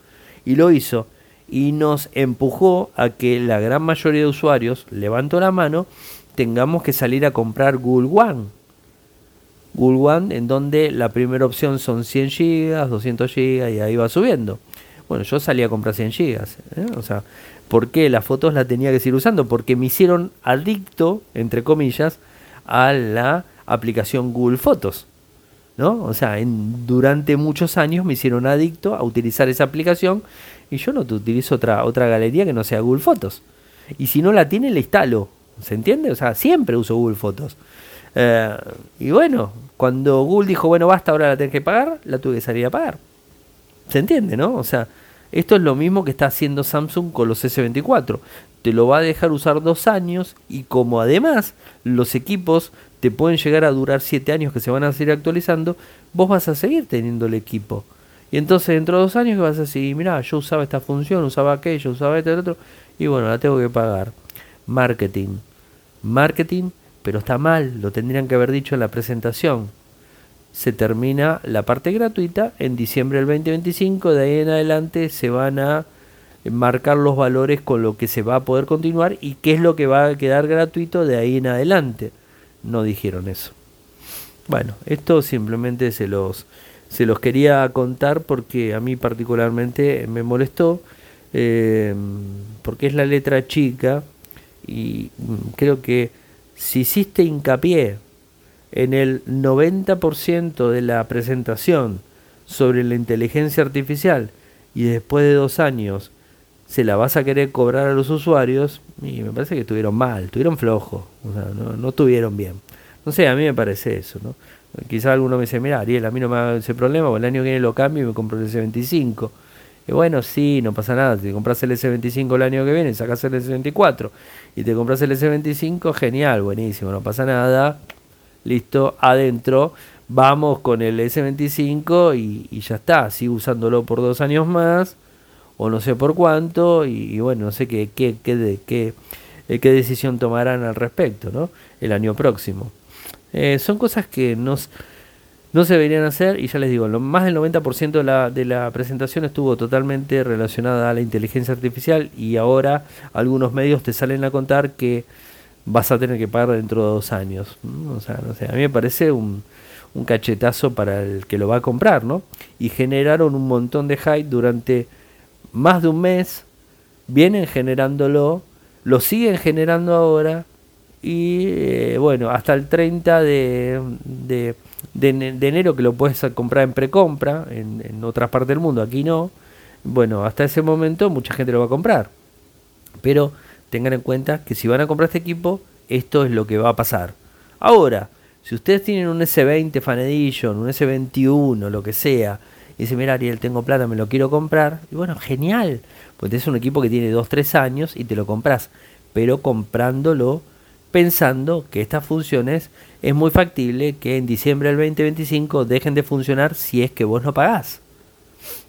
y 0.44 0.54
lo 0.54 0.70
hizo 0.70 1.06
y 1.48 1.72
nos 1.72 2.08
empujó 2.12 2.90
a 2.96 3.10
que 3.10 3.40
la 3.40 3.60
gran 3.60 3.82
mayoría 3.82 4.22
de 4.22 4.26
usuarios, 4.28 4.86
levanto 4.90 5.40
la 5.40 5.50
mano, 5.50 5.86
tengamos 6.34 6.82
que 6.82 6.92
salir 6.92 7.26
a 7.26 7.32
comprar 7.32 7.76
Google 7.78 8.08
One. 8.12 8.44
Google 9.74 10.16
One 10.16 10.36
en 10.36 10.46
donde 10.46 10.90
la 10.90 11.08
primera 11.08 11.44
opción 11.46 11.78
son 11.78 12.04
100 12.04 12.28
GB, 12.28 12.88
200 12.88 13.34
GB 13.34 13.74
y 13.74 13.80
ahí 13.80 13.96
va 13.96 14.08
subiendo. 14.08 14.58
Bueno, 15.08 15.24
yo 15.24 15.38
salí 15.40 15.62
a 15.62 15.68
comprar 15.68 15.94
100 15.94 16.12
gigas. 16.12 16.56
¿eh? 16.76 16.86
O 16.96 17.02
sea, 17.02 17.22
¿por 17.68 17.88
qué 17.88 18.08
las 18.08 18.24
fotos 18.24 18.54
las 18.54 18.66
tenía 18.66 18.90
que 18.90 19.00
seguir 19.00 19.14
usando? 19.14 19.46
Porque 19.46 19.76
me 19.76 19.86
hicieron 19.86 20.32
adicto, 20.42 21.22
entre 21.34 21.62
comillas, 21.62 22.18
a 22.66 22.92
la 22.92 23.44
aplicación 23.66 24.32
Google 24.32 24.58
Fotos. 24.58 25.06
¿no? 25.76 26.04
O 26.04 26.14
sea, 26.14 26.38
en, 26.38 26.86
durante 26.86 27.36
muchos 27.36 27.76
años 27.76 28.04
me 28.04 28.12
hicieron 28.12 28.46
adicto 28.46 28.94
a 28.94 29.02
utilizar 29.02 29.48
esa 29.48 29.64
aplicación 29.64 30.22
y 30.70 30.76
yo 30.76 30.92
no 30.92 31.04
te 31.04 31.14
utilizo 31.14 31.56
otra, 31.56 31.84
otra 31.84 32.06
galería 32.06 32.44
que 32.44 32.52
no 32.52 32.64
sea 32.64 32.80
Google 32.80 33.02
Fotos. 33.02 33.42
Y 33.98 34.06
si 34.06 34.22
no 34.22 34.32
la 34.32 34.48
tiene, 34.48 34.70
la 34.70 34.78
instalo. 34.78 35.28
¿Se 35.60 35.74
entiende? 35.74 36.10
O 36.10 36.14
sea, 36.14 36.34
siempre 36.34 36.76
uso 36.76 36.96
Google 36.96 37.16
Fotos. 37.16 37.56
Eh, 38.14 38.56
y 38.98 39.10
bueno, 39.10 39.52
cuando 39.76 40.22
Google 40.22 40.48
dijo, 40.48 40.68
bueno, 40.68 40.86
basta, 40.86 41.12
ahora 41.12 41.28
la 41.28 41.36
tenés 41.36 41.52
que 41.52 41.60
pagar, 41.60 42.00
la 42.04 42.18
tuve 42.18 42.36
que 42.36 42.40
salir 42.40 42.66
a 42.66 42.70
pagar. 42.70 42.98
¿Se 43.88 43.98
entiende, 43.98 44.36
no? 44.36 44.54
O 44.54 44.64
sea, 44.64 44.88
esto 45.32 45.56
es 45.56 45.62
lo 45.62 45.74
mismo 45.74 46.04
que 46.04 46.12
está 46.12 46.26
haciendo 46.26 46.64
Samsung 46.64 47.12
con 47.12 47.28
los 47.28 47.44
S24. 47.44 48.20
Te 48.62 48.72
lo 48.72 48.86
va 48.86 48.98
a 48.98 49.02
dejar 49.02 49.32
usar 49.32 49.62
dos 49.62 49.86
años 49.86 50.36
y 50.48 50.62
como 50.62 51.00
además 51.00 51.54
los 51.82 52.14
equipos 52.14 52.72
te 53.00 53.10
pueden 53.10 53.36
llegar 53.36 53.64
a 53.64 53.70
durar 53.70 54.00
siete 54.00 54.32
años 54.32 54.52
que 54.52 54.60
se 54.60 54.70
van 54.70 54.84
a 54.84 54.92
seguir 54.92 55.12
actualizando, 55.12 55.76
vos 56.12 56.28
vas 56.28 56.48
a 56.48 56.54
seguir 56.54 56.86
teniendo 56.86 57.26
el 57.26 57.34
equipo. 57.34 57.84
Y 58.30 58.38
entonces 58.38 58.74
dentro 58.74 58.96
de 58.96 59.02
dos 59.02 59.16
años 59.16 59.38
vas 59.38 59.58
a 59.58 59.62
decir, 59.62 59.94
mira, 59.94 60.20
yo 60.22 60.38
usaba 60.38 60.62
esta 60.62 60.80
función, 60.80 61.22
usaba 61.24 61.52
aquello, 61.52 61.90
usaba 61.90 62.18
este, 62.18 62.32
otro, 62.32 62.56
y 62.98 63.06
bueno, 63.06 63.28
la 63.28 63.38
tengo 63.38 63.58
que 63.58 63.68
pagar. 63.68 64.12
Marketing. 64.66 65.36
Marketing, 66.02 66.70
pero 67.02 67.18
está 67.18 67.38
mal, 67.38 67.80
lo 67.80 67.90
tendrían 67.90 68.28
que 68.28 68.36
haber 68.36 68.50
dicho 68.50 68.74
en 68.74 68.80
la 68.80 68.88
presentación 68.88 69.68
se 70.54 70.72
termina 70.72 71.40
la 71.42 71.62
parte 71.62 71.90
gratuita 71.92 72.52
en 72.60 72.76
diciembre 72.76 73.18
del 73.18 73.26
2025, 73.26 74.12
de 74.12 74.22
ahí 74.22 74.38
en 74.38 74.48
adelante 74.48 75.08
se 75.08 75.28
van 75.28 75.58
a 75.58 75.84
marcar 76.48 76.96
los 76.96 77.16
valores 77.16 77.60
con 77.60 77.82
lo 77.82 77.96
que 77.96 78.06
se 78.06 78.22
va 78.22 78.36
a 78.36 78.44
poder 78.44 78.64
continuar 78.64 79.18
y 79.20 79.34
qué 79.34 79.54
es 79.54 79.60
lo 79.60 79.74
que 79.74 79.88
va 79.88 80.06
a 80.06 80.16
quedar 80.16 80.46
gratuito 80.46 81.04
de 81.04 81.16
ahí 81.16 81.38
en 81.38 81.48
adelante. 81.48 82.12
No 82.62 82.84
dijeron 82.84 83.28
eso. 83.28 83.50
Bueno, 84.46 84.74
esto 84.86 85.22
simplemente 85.22 85.90
se 85.90 86.06
los, 86.06 86.46
se 86.88 87.04
los 87.04 87.18
quería 87.18 87.68
contar 87.70 88.20
porque 88.20 88.74
a 88.74 88.80
mí 88.80 88.94
particularmente 88.94 90.06
me 90.06 90.22
molestó, 90.22 90.80
eh, 91.32 91.94
porque 92.62 92.86
es 92.86 92.94
la 92.94 93.06
letra 93.06 93.46
chica 93.48 94.04
y 94.66 95.10
creo 95.56 95.82
que 95.82 96.12
si 96.54 96.80
hiciste 96.80 97.24
hincapié 97.24 97.96
en 98.74 98.92
el 98.92 99.24
90% 99.24 100.68
de 100.68 100.82
la 100.82 101.04
presentación 101.04 102.00
sobre 102.44 102.82
la 102.82 102.96
inteligencia 102.96 103.62
artificial 103.62 104.30
y 104.74 104.82
después 104.82 105.24
de 105.24 105.34
dos 105.34 105.60
años 105.60 106.10
se 106.66 106.82
la 106.82 106.96
vas 106.96 107.16
a 107.16 107.22
querer 107.22 107.52
cobrar 107.52 107.86
a 107.86 107.94
los 107.94 108.10
usuarios, 108.10 108.80
y 109.00 109.22
me 109.22 109.30
parece 109.30 109.54
que 109.54 109.60
estuvieron 109.60 109.94
mal, 109.94 110.24
estuvieron 110.24 110.58
flojos, 110.58 111.04
o 111.24 111.32
sea, 111.32 111.44
no, 111.54 111.74
no 111.74 111.88
estuvieron 111.90 112.36
bien. 112.36 112.54
No 113.06 113.12
sé, 113.12 113.28
a 113.28 113.36
mí 113.36 113.44
me 113.44 113.54
parece 113.54 113.98
eso, 113.98 114.18
¿no? 114.24 114.34
Quizás 114.88 115.12
alguno 115.12 115.36
me 115.36 115.42
dice, 115.42 115.60
mira, 115.60 115.78
Ariel, 115.78 116.04
a 116.04 116.10
mí 116.10 116.18
no 116.18 116.28
me 116.28 116.36
haga 116.36 116.56
ese 116.56 116.74
problema, 116.74 117.16
el 117.16 117.24
año 117.24 117.42
que 117.42 117.50
viene 117.50 117.60
lo 117.60 117.74
cambio 117.74 118.02
y 118.02 118.06
me 118.06 118.12
compro 118.12 118.40
el 118.40 118.48
S25. 118.48 119.30
Y 119.86 119.92
bueno, 119.92 120.20
sí, 120.22 120.62
no 120.62 120.72
pasa 120.72 120.96
nada, 120.96 121.16
si 121.16 121.30
compras 121.30 121.62
el 121.62 121.70
S25 121.70 122.34
el 122.34 122.42
año 122.42 122.64
que 122.64 122.72
viene, 122.72 122.92
sacas 122.94 123.22
el 123.22 123.34
S24 123.34 124.10
y 124.56 124.64
te 124.64 124.74
compras 124.74 125.00
el 125.02 125.12
S25, 125.12 125.92
genial, 125.92 126.42
buenísimo, 126.42 126.90
no 126.90 127.02
pasa 127.02 127.24
nada, 127.24 127.78
listo, 128.44 128.96
adentro, 129.00 129.72
vamos 130.08 130.60
con 130.60 130.82
el 130.82 131.00
S25 131.00 132.16
y, 132.16 132.60
ya 132.60 132.76
está, 132.76 133.10
sigo 133.10 133.34
usándolo 133.34 133.84
por 133.84 134.00
dos 134.00 134.20
años 134.20 134.46
más, 134.46 134.96
o 135.56 135.70
no 135.70 135.80
sé 135.80 135.94
por 135.94 136.14
cuánto, 136.14 136.84
y, 136.84 137.18
bueno, 137.20 137.46
no 137.46 137.52
sé 137.52 137.66
qué, 137.66 137.88
qué, 137.94 138.16
qué, 138.22 138.58
qué, 138.66 138.94
eh, 139.48 139.58
qué, 139.58 139.72
decisión 139.72 140.18
tomarán 140.18 140.62
al 140.62 140.74
respecto, 140.74 141.30
¿no? 141.32 141.50
El 141.80 141.92
año 141.92 142.14
próximo. 142.14 142.70
Eh, 143.32 143.58
son 143.58 143.78
cosas 143.78 144.06
que 144.06 144.36
nos, 144.36 144.68
no 145.52 145.64
se 145.64 145.74
deberían 145.74 146.04
hacer, 146.04 146.40
y 146.40 146.48
ya 146.48 146.58
les 146.58 146.70
digo, 146.70 146.88
lo, 146.88 147.00
más 147.00 147.24
del 147.24 147.36
90% 147.36 147.92
de 147.92 148.04
la, 148.04 148.30
de 148.30 148.44
la 148.44 148.70
presentación 148.72 149.24
estuvo 149.24 149.56
totalmente 149.56 150.22
relacionada 150.24 150.90
a 150.90 150.94
la 150.94 151.00
inteligencia 151.00 151.54
artificial, 151.54 152.10
y 152.16 152.36
ahora 152.36 152.84
algunos 153.12 153.52
medios 153.52 153.82
te 153.82 153.92
salen 153.92 154.24
a 154.24 154.30
contar 154.30 154.72
que 154.72 155.04
vas 155.66 155.90
a 155.90 155.98
tener 155.98 156.18
que 156.18 156.28
pagar 156.28 156.56
dentro 156.56 156.82
de 156.82 156.88
dos 156.88 157.12
años. 157.12 157.56
O 157.96 158.00
sea, 158.00 158.20
no 158.26 158.34
sé, 158.34 158.46
a 158.46 158.52
mí 158.52 158.58
me 158.58 158.70
parece 158.70 159.12
un, 159.12 159.42
un 159.94 160.04
cachetazo 160.04 160.74
para 160.74 161.02
el 161.02 161.26
que 161.26 161.38
lo 161.38 161.48
va 161.48 161.56
a 161.56 161.60
comprar, 161.60 162.04
¿no? 162.04 162.22
Y 162.58 162.68
generaron 162.68 163.34
un 163.34 163.48
montón 163.48 163.88
de 163.88 163.96
hype 163.96 164.24
durante 164.24 164.86
más 165.52 165.82
de 165.82 165.88
un 165.88 166.00
mes, 166.00 166.44
vienen 167.06 167.46
generándolo, 167.46 168.42
lo 168.82 169.00
siguen 169.00 169.38
generando 169.38 169.94
ahora 169.94 170.44
y 171.00 171.46
eh, 171.46 171.96
bueno, 171.98 172.30
hasta 172.30 172.54
el 172.54 172.66
30 172.66 173.20
de, 173.20 173.80
de, 174.04 174.54
de, 174.94 175.08
enero 175.48 175.76
que 175.76 175.82
lo 175.82 175.92
puedes 175.92 176.20
comprar 176.34 176.64
en 176.64 176.72
precompra 176.72 177.46
en, 177.50 177.82
en 177.84 178.02
otras 178.04 178.30
partes 178.30 178.48
del 178.48 178.58
mundo, 178.60 178.82
aquí 178.82 179.04
no. 179.04 179.30
Bueno, 179.84 180.24
hasta 180.24 180.44
ese 180.44 180.62
momento 180.62 181.10
mucha 181.10 181.34
gente 181.34 181.52
lo 181.52 181.60
va 181.60 181.66
a 181.66 181.68
comprar. 181.68 182.08
Pero 183.02 183.32
tengan 183.74 183.92
en 183.92 184.02
cuenta 184.02 184.44
que 184.44 184.54
si 184.54 184.68
van 184.68 184.80
a 184.80 184.86
comprar 184.86 185.08
este 185.08 185.18
equipo, 185.18 185.60
esto 185.88 186.24
es 186.24 186.30
lo 186.30 186.46
que 186.46 186.58
va 186.58 186.68
a 186.68 186.76
pasar. 186.76 187.12
Ahora, 187.58 188.08
si 188.44 188.54
ustedes 188.54 188.84
tienen 188.84 189.08
un 189.08 189.18
S20 189.18 189.80
Fan 189.80 189.98
Edition, 189.98 190.58
un 190.58 190.68
S21, 190.68 191.70
lo 191.70 191.82
que 191.82 191.92
sea, 191.92 192.38
y 192.78 192.84
dicen, 192.84 192.98
mira 192.98 193.14
Ariel, 193.14 193.40
tengo 193.40 193.64
plata, 193.64 193.88
me 193.88 193.96
lo 193.96 194.08
quiero 194.08 194.30
comprar, 194.30 194.78
y 194.92 194.94
bueno, 194.94 195.16
genial, 195.16 195.80
porque 196.18 196.36
es 196.36 196.46
un 196.46 196.54
equipo 196.54 196.80
que 196.82 196.88
tiene 196.88 197.12
2-3 197.12 197.58
años 197.58 197.96
y 197.96 198.04
te 198.04 198.14
lo 198.14 198.26
compras, 198.26 198.70
pero 199.12 199.42
comprándolo 199.42 200.40
pensando 200.92 201.64
que 201.68 201.80
estas 201.80 202.04
funciones 202.04 202.70
es 203.02 203.12
muy 203.12 203.32
factible 203.32 203.96
que 203.96 204.18
en 204.18 204.26
diciembre 204.26 204.68
del 204.68 204.78
2025 204.78 205.64
dejen 205.64 205.94
de 205.94 206.04
funcionar 206.04 206.54
si 206.54 206.84
es 206.84 206.92
que 206.92 207.02
vos 207.02 207.24
no 207.24 207.34
pagás. 207.34 207.80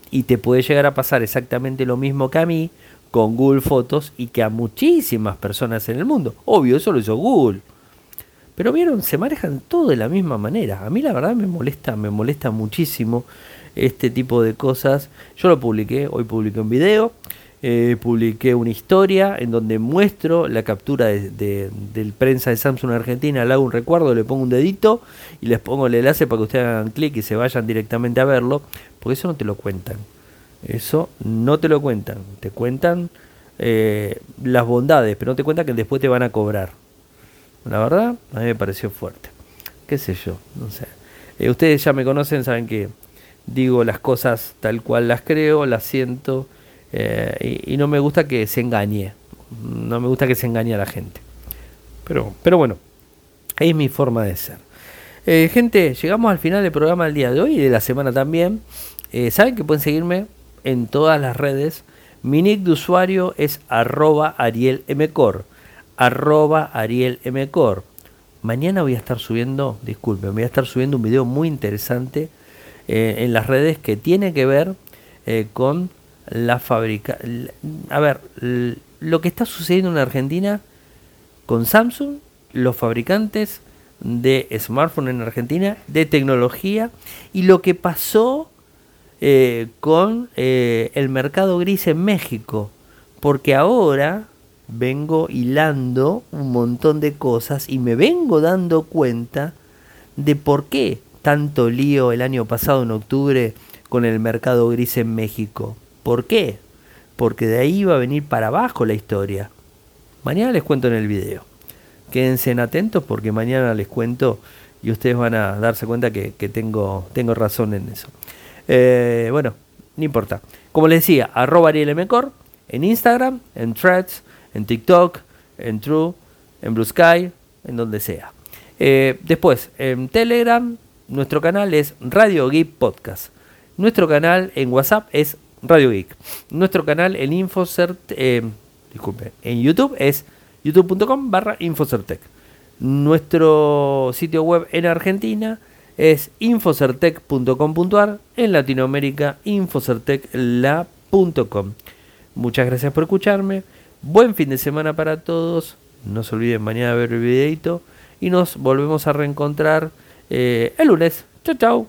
Y 0.09 0.23
te 0.23 0.39
puede 0.39 0.63
llegar 0.63 0.87
a 0.87 0.95
pasar 0.95 1.21
exactamente 1.21 1.85
lo 1.85 1.95
mismo 1.95 2.31
que 2.31 2.39
a 2.39 2.47
mí, 2.47 2.71
con 3.15 3.37
Google 3.37 3.61
Fotos 3.61 4.11
y 4.17 4.27
que 4.27 4.43
a 4.43 4.49
muchísimas 4.49 5.37
personas 5.37 5.87
en 5.87 5.99
el 5.99 6.03
mundo. 6.03 6.35
Obvio, 6.43 6.75
eso 6.75 6.91
lo 6.91 6.99
hizo 6.99 7.15
Google. 7.15 7.61
Pero 8.55 8.73
vieron, 8.73 9.01
se 9.01 9.17
manejan 9.17 9.61
todo 9.65 9.87
de 9.87 9.95
la 9.95 10.09
misma 10.09 10.37
manera. 10.37 10.85
A 10.85 10.89
mí 10.89 11.01
la 11.01 11.13
verdad 11.13 11.33
me 11.33 11.47
molesta, 11.47 11.95
me 11.95 12.09
molesta 12.09 12.51
muchísimo 12.51 13.23
este 13.73 14.09
tipo 14.09 14.43
de 14.43 14.55
cosas. 14.55 15.07
Yo 15.37 15.47
lo 15.47 15.61
publiqué, 15.61 16.09
hoy 16.11 16.25
publiqué 16.25 16.59
un 16.59 16.69
video, 16.69 17.13
eh, 17.61 17.95
publiqué 18.01 18.53
una 18.53 18.71
historia 18.71 19.37
en 19.39 19.49
donde 19.49 19.79
muestro 19.79 20.49
la 20.49 20.63
captura 20.63 21.05
de, 21.05 21.69
del 21.93 22.11
prensa 22.11 22.49
de 22.49 22.57
Samsung 22.57 22.91
Argentina, 22.91 23.45
le 23.45 23.53
hago 23.53 23.63
un 23.63 23.71
recuerdo, 23.71 24.13
le 24.13 24.25
pongo 24.25 24.43
un 24.43 24.49
dedito 24.49 24.99
y 25.39 25.45
les 25.45 25.59
pongo 25.59 25.87
el 25.87 25.95
enlace 25.95 26.27
para 26.27 26.39
que 26.39 26.43
ustedes 26.43 26.65
hagan 26.65 26.91
clic 26.91 27.15
y 27.15 27.21
se 27.21 27.37
vayan 27.37 27.65
directamente 27.65 28.19
a 28.19 28.25
verlo, 28.25 28.61
porque 28.99 29.13
eso 29.13 29.29
no 29.29 29.35
te 29.35 29.45
lo 29.45 29.55
cuentan. 29.55 29.95
Eso 30.65 31.09
no 31.23 31.59
te 31.59 31.69
lo 31.69 31.81
cuentan. 31.81 32.17
Te 32.39 32.49
cuentan 32.49 33.09
eh, 33.59 34.19
las 34.43 34.65
bondades, 34.65 35.15
pero 35.15 35.31
no 35.31 35.35
te 35.35 35.43
cuentan 35.43 35.65
que 35.65 35.73
después 35.73 36.01
te 36.01 36.07
van 36.07 36.23
a 36.23 36.29
cobrar. 36.29 36.71
La 37.65 37.79
verdad, 37.79 38.15
a 38.33 38.39
mí 38.39 38.45
me 38.45 38.55
pareció 38.55 38.89
fuerte. 38.89 39.29
¿Qué 39.87 39.97
sé 39.97 40.15
yo? 40.15 40.37
No 40.55 40.69
sé. 40.71 40.85
Eh, 41.39 41.49
ustedes 41.49 41.83
ya 41.83 41.93
me 41.93 42.03
conocen, 42.03 42.43
saben 42.43 42.67
que 42.67 42.89
digo 43.45 43.83
las 43.83 43.99
cosas 43.99 44.55
tal 44.59 44.81
cual 44.81 45.07
las 45.07 45.21
creo, 45.21 45.65
las 45.65 45.83
siento. 45.83 46.47
Eh, 46.91 47.61
y, 47.65 47.77
no 47.77 47.87
me 47.87 47.99
gusta 47.99 48.27
que 48.27 48.47
se 48.47 48.61
engañe. 48.61 49.13
No 49.61 49.99
me 49.99 50.07
gusta 50.07 50.27
que 50.27 50.35
se 50.35 50.47
engañe 50.47 50.73
a 50.73 50.77
la 50.77 50.85
gente. 50.85 51.21
Pero, 52.05 52.33
pero 52.43 52.57
bueno, 52.57 52.77
es 53.59 53.75
mi 53.75 53.89
forma 53.89 54.23
de 54.23 54.35
ser. 54.35 54.57
gente, 55.25 55.93
llegamos 55.93 56.31
al 56.31 56.39
final 56.39 56.63
del 56.63 56.71
programa 56.71 57.05
del 57.05 57.13
día 57.13 57.31
de 57.31 57.41
hoy 57.41 57.55
y 57.55 57.61
de 57.61 57.69
la 57.69 57.81
semana 57.81 58.11
también. 58.11 58.61
Saben 59.31 59.55
que 59.55 59.63
pueden 59.63 59.81
seguirme 59.81 60.25
en 60.65 60.87
todas 60.87 61.21
las 61.21 61.37
redes. 61.37 61.85
Mi 62.21 62.41
nick 62.41 62.63
de 62.63 62.71
usuario 62.71 63.33
es 63.37 63.61
arroba 63.69 64.35
arielmcor. 64.37 65.45
Arroba 65.95 66.69
arielmcor. 66.73 67.83
Mañana 68.41 68.81
voy 68.81 68.95
a 68.95 68.97
estar 68.97 69.19
subiendo, 69.19 69.79
disculpen, 69.81 70.33
voy 70.33 70.43
a 70.43 70.47
estar 70.47 70.65
subiendo 70.65 70.97
un 70.97 71.03
video 71.03 71.23
muy 71.23 71.47
interesante 71.47 72.29
eh, 72.87 73.15
en 73.19 73.33
las 73.33 73.47
redes 73.47 73.79
que 73.79 73.95
tiene 73.95 74.33
que 74.33 74.45
ver 74.45 74.75
eh, 75.25 75.47
con 75.53 75.89
la 76.29 76.59
fábrica. 76.59 77.17
A 77.89 77.99
ver, 77.99 78.19
lo 78.99 79.21
que 79.21 79.27
está 79.27 79.45
sucediendo 79.45 79.89
en 79.91 79.97
Argentina 79.97 80.61
con 81.45 81.65
Samsung, 81.65 82.17
los 82.53 82.75
fabricantes 82.75 83.61
de 83.99 84.47
smartphone 84.59 85.07
en 85.07 85.21
Argentina, 85.21 85.77
de 85.87 86.05
tecnología, 86.05 86.91
y 87.33 87.43
lo 87.43 87.61
que 87.61 87.75
pasó 87.75 88.49
eh, 89.21 89.67
con 89.79 90.29
eh, 90.35 90.91
el 90.93 91.09
mercado 91.09 91.57
gris 91.57 91.87
en 91.87 92.03
México, 92.03 92.71
porque 93.19 93.55
ahora 93.55 94.25
vengo 94.67 95.27
hilando 95.29 96.23
un 96.31 96.51
montón 96.51 96.99
de 96.99 97.13
cosas 97.13 97.69
y 97.69 97.79
me 97.79 97.95
vengo 97.95 98.41
dando 98.41 98.83
cuenta 98.83 99.53
de 100.15 100.35
por 100.35 100.65
qué 100.65 100.99
tanto 101.21 101.69
lío 101.69 102.11
el 102.11 102.21
año 102.21 102.45
pasado 102.45 102.83
en 102.83 102.91
octubre 102.91 103.53
con 103.89 104.05
el 104.05 104.19
mercado 104.19 104.69
gris 104.69 104.97
en 104.97 105.15
México. 105.15 105.75
¿Por 106.03 106.25
qué? 106.25 106.59
Porque 107.15 107.47
de 107.47 107.59
ahí 107.59 107.83
va 107.83 107.95
a 107.95 107.99
venir 107.99 108.23
para 108.23 108.47
abajo 108.47 108.85
la 108.85 108.93
historia. 108.93 109.49
Mañana 110.23 110.51
les 110.51 110.63
cuento 110.63 110.87
en 110.87 110.93
el 110.93 111.07
video. 111.07 111.43
Quédense 112.11 112.51
atentos 112.59 113.03
porque 113.03 113.31
mañana 113.31 113.73
les 113.73 113.87
cuento 113.87 114.39
y 114.83 114.91
ustedes 114.91 115.17
van 115.17 115.33
a 115.33 115.57
darse 115.57 115.87
cuenta 115.87 116.11
que, 116.11 116.31
tengo, 116.49 117.07
tengo 117.13 117.33
razón 117.33 117.73
en 117.73 117.89
eso. 117.89 118.07
Eh, 118.67 119.29
bueno, 119.31 119.53
no 119.95 120.03
importa. 120.03 120.41
Como 120.71 120.87
les 120.87 121.01
decía, 121.01 121.29
arroba 121.33 121.69
Ariel 121.69 121.89
en 122.67 122.83
Instagram, 122.83 123.39
en 123.55 123.73
Threads, 123.73 124.23
en 124.53 124.65
TikTok, 124.65 125.19
en 125.57 125.79
True, 125.79 126.13
en 126.61 126.73
Blue 126.73 126.85
Sky, 126.85 127.31
en 127.63 127.75
donde 127.75 127.99
sea. 127.99 128.31
Eh, 128.79 129.19
después, 129.23 129.69
en 129.77 130.09
Telegram, 130.09 130.77
nuestro 131.07 131.41
canal 131.41 131.73
es 131.73 131.93
Radio 132.01 132.49
Geek 132.49 132.71
Podcast. 132.71 133.29
Nuestro 133.77 134.07
canal 134.07 134.51
en 134.55 134.71
WhatsApp 134.71 135.07
es 135.11 135.37
Radio 135.61 135.91
Geek. 135.91 136.15
Nuestro 136.49 136.85
canal 136.85 137.15
en 137.15 137.33
Infocert, 137.33 137.99
eh, 138.09 138.41
disculpe, 138.91 139.31
en 139.43 139.61
YouTube 139.61 139.95
es 139.99 140.25
youtube.com 140.63 141.29
barra 141.31 141.55
Infocertec. 141.59 142.19
Nuestro 142.79 144.11
sitio 144.13 144.43
web 144.43 144.67
en 144.71 144.85
Argentina 144.85 145.59
es 145.97 146.29
infocertec.com.ar, 146.39 148.19
en 148.35 148.51
Latinoamérica 148.51 149.37
infocertecla.com. 149.43 151.73
Muchas 152.35 152.65
gracias 152.65 152.91
por 152.93 153.03
escucharme. 153.03 153.63
Buen 154.01 154.33
fin 154.35 154.49
de 154.49 154.57
semana 154.57 154.93
para 154.93 155.21
todos. 155.21 155.77
No 156.05 156.23
se 156.23 156.35
olviden 156.35 156.61
mañana 156.61 156.93
ver 156.93 157.13
el 157.13 157.21
videito. 157.21 157.81
Y 158.19 158.29
nos 158.29 158.57
volvemos 158.57 159.07
a 159.07 159.13
reencontrar 159.13 159.91
eh, 160.29 160.73
el 160.77 160.89
lunes. 160.89 161.23
Chao, 161.43 161.55
chao. 161.55 161.83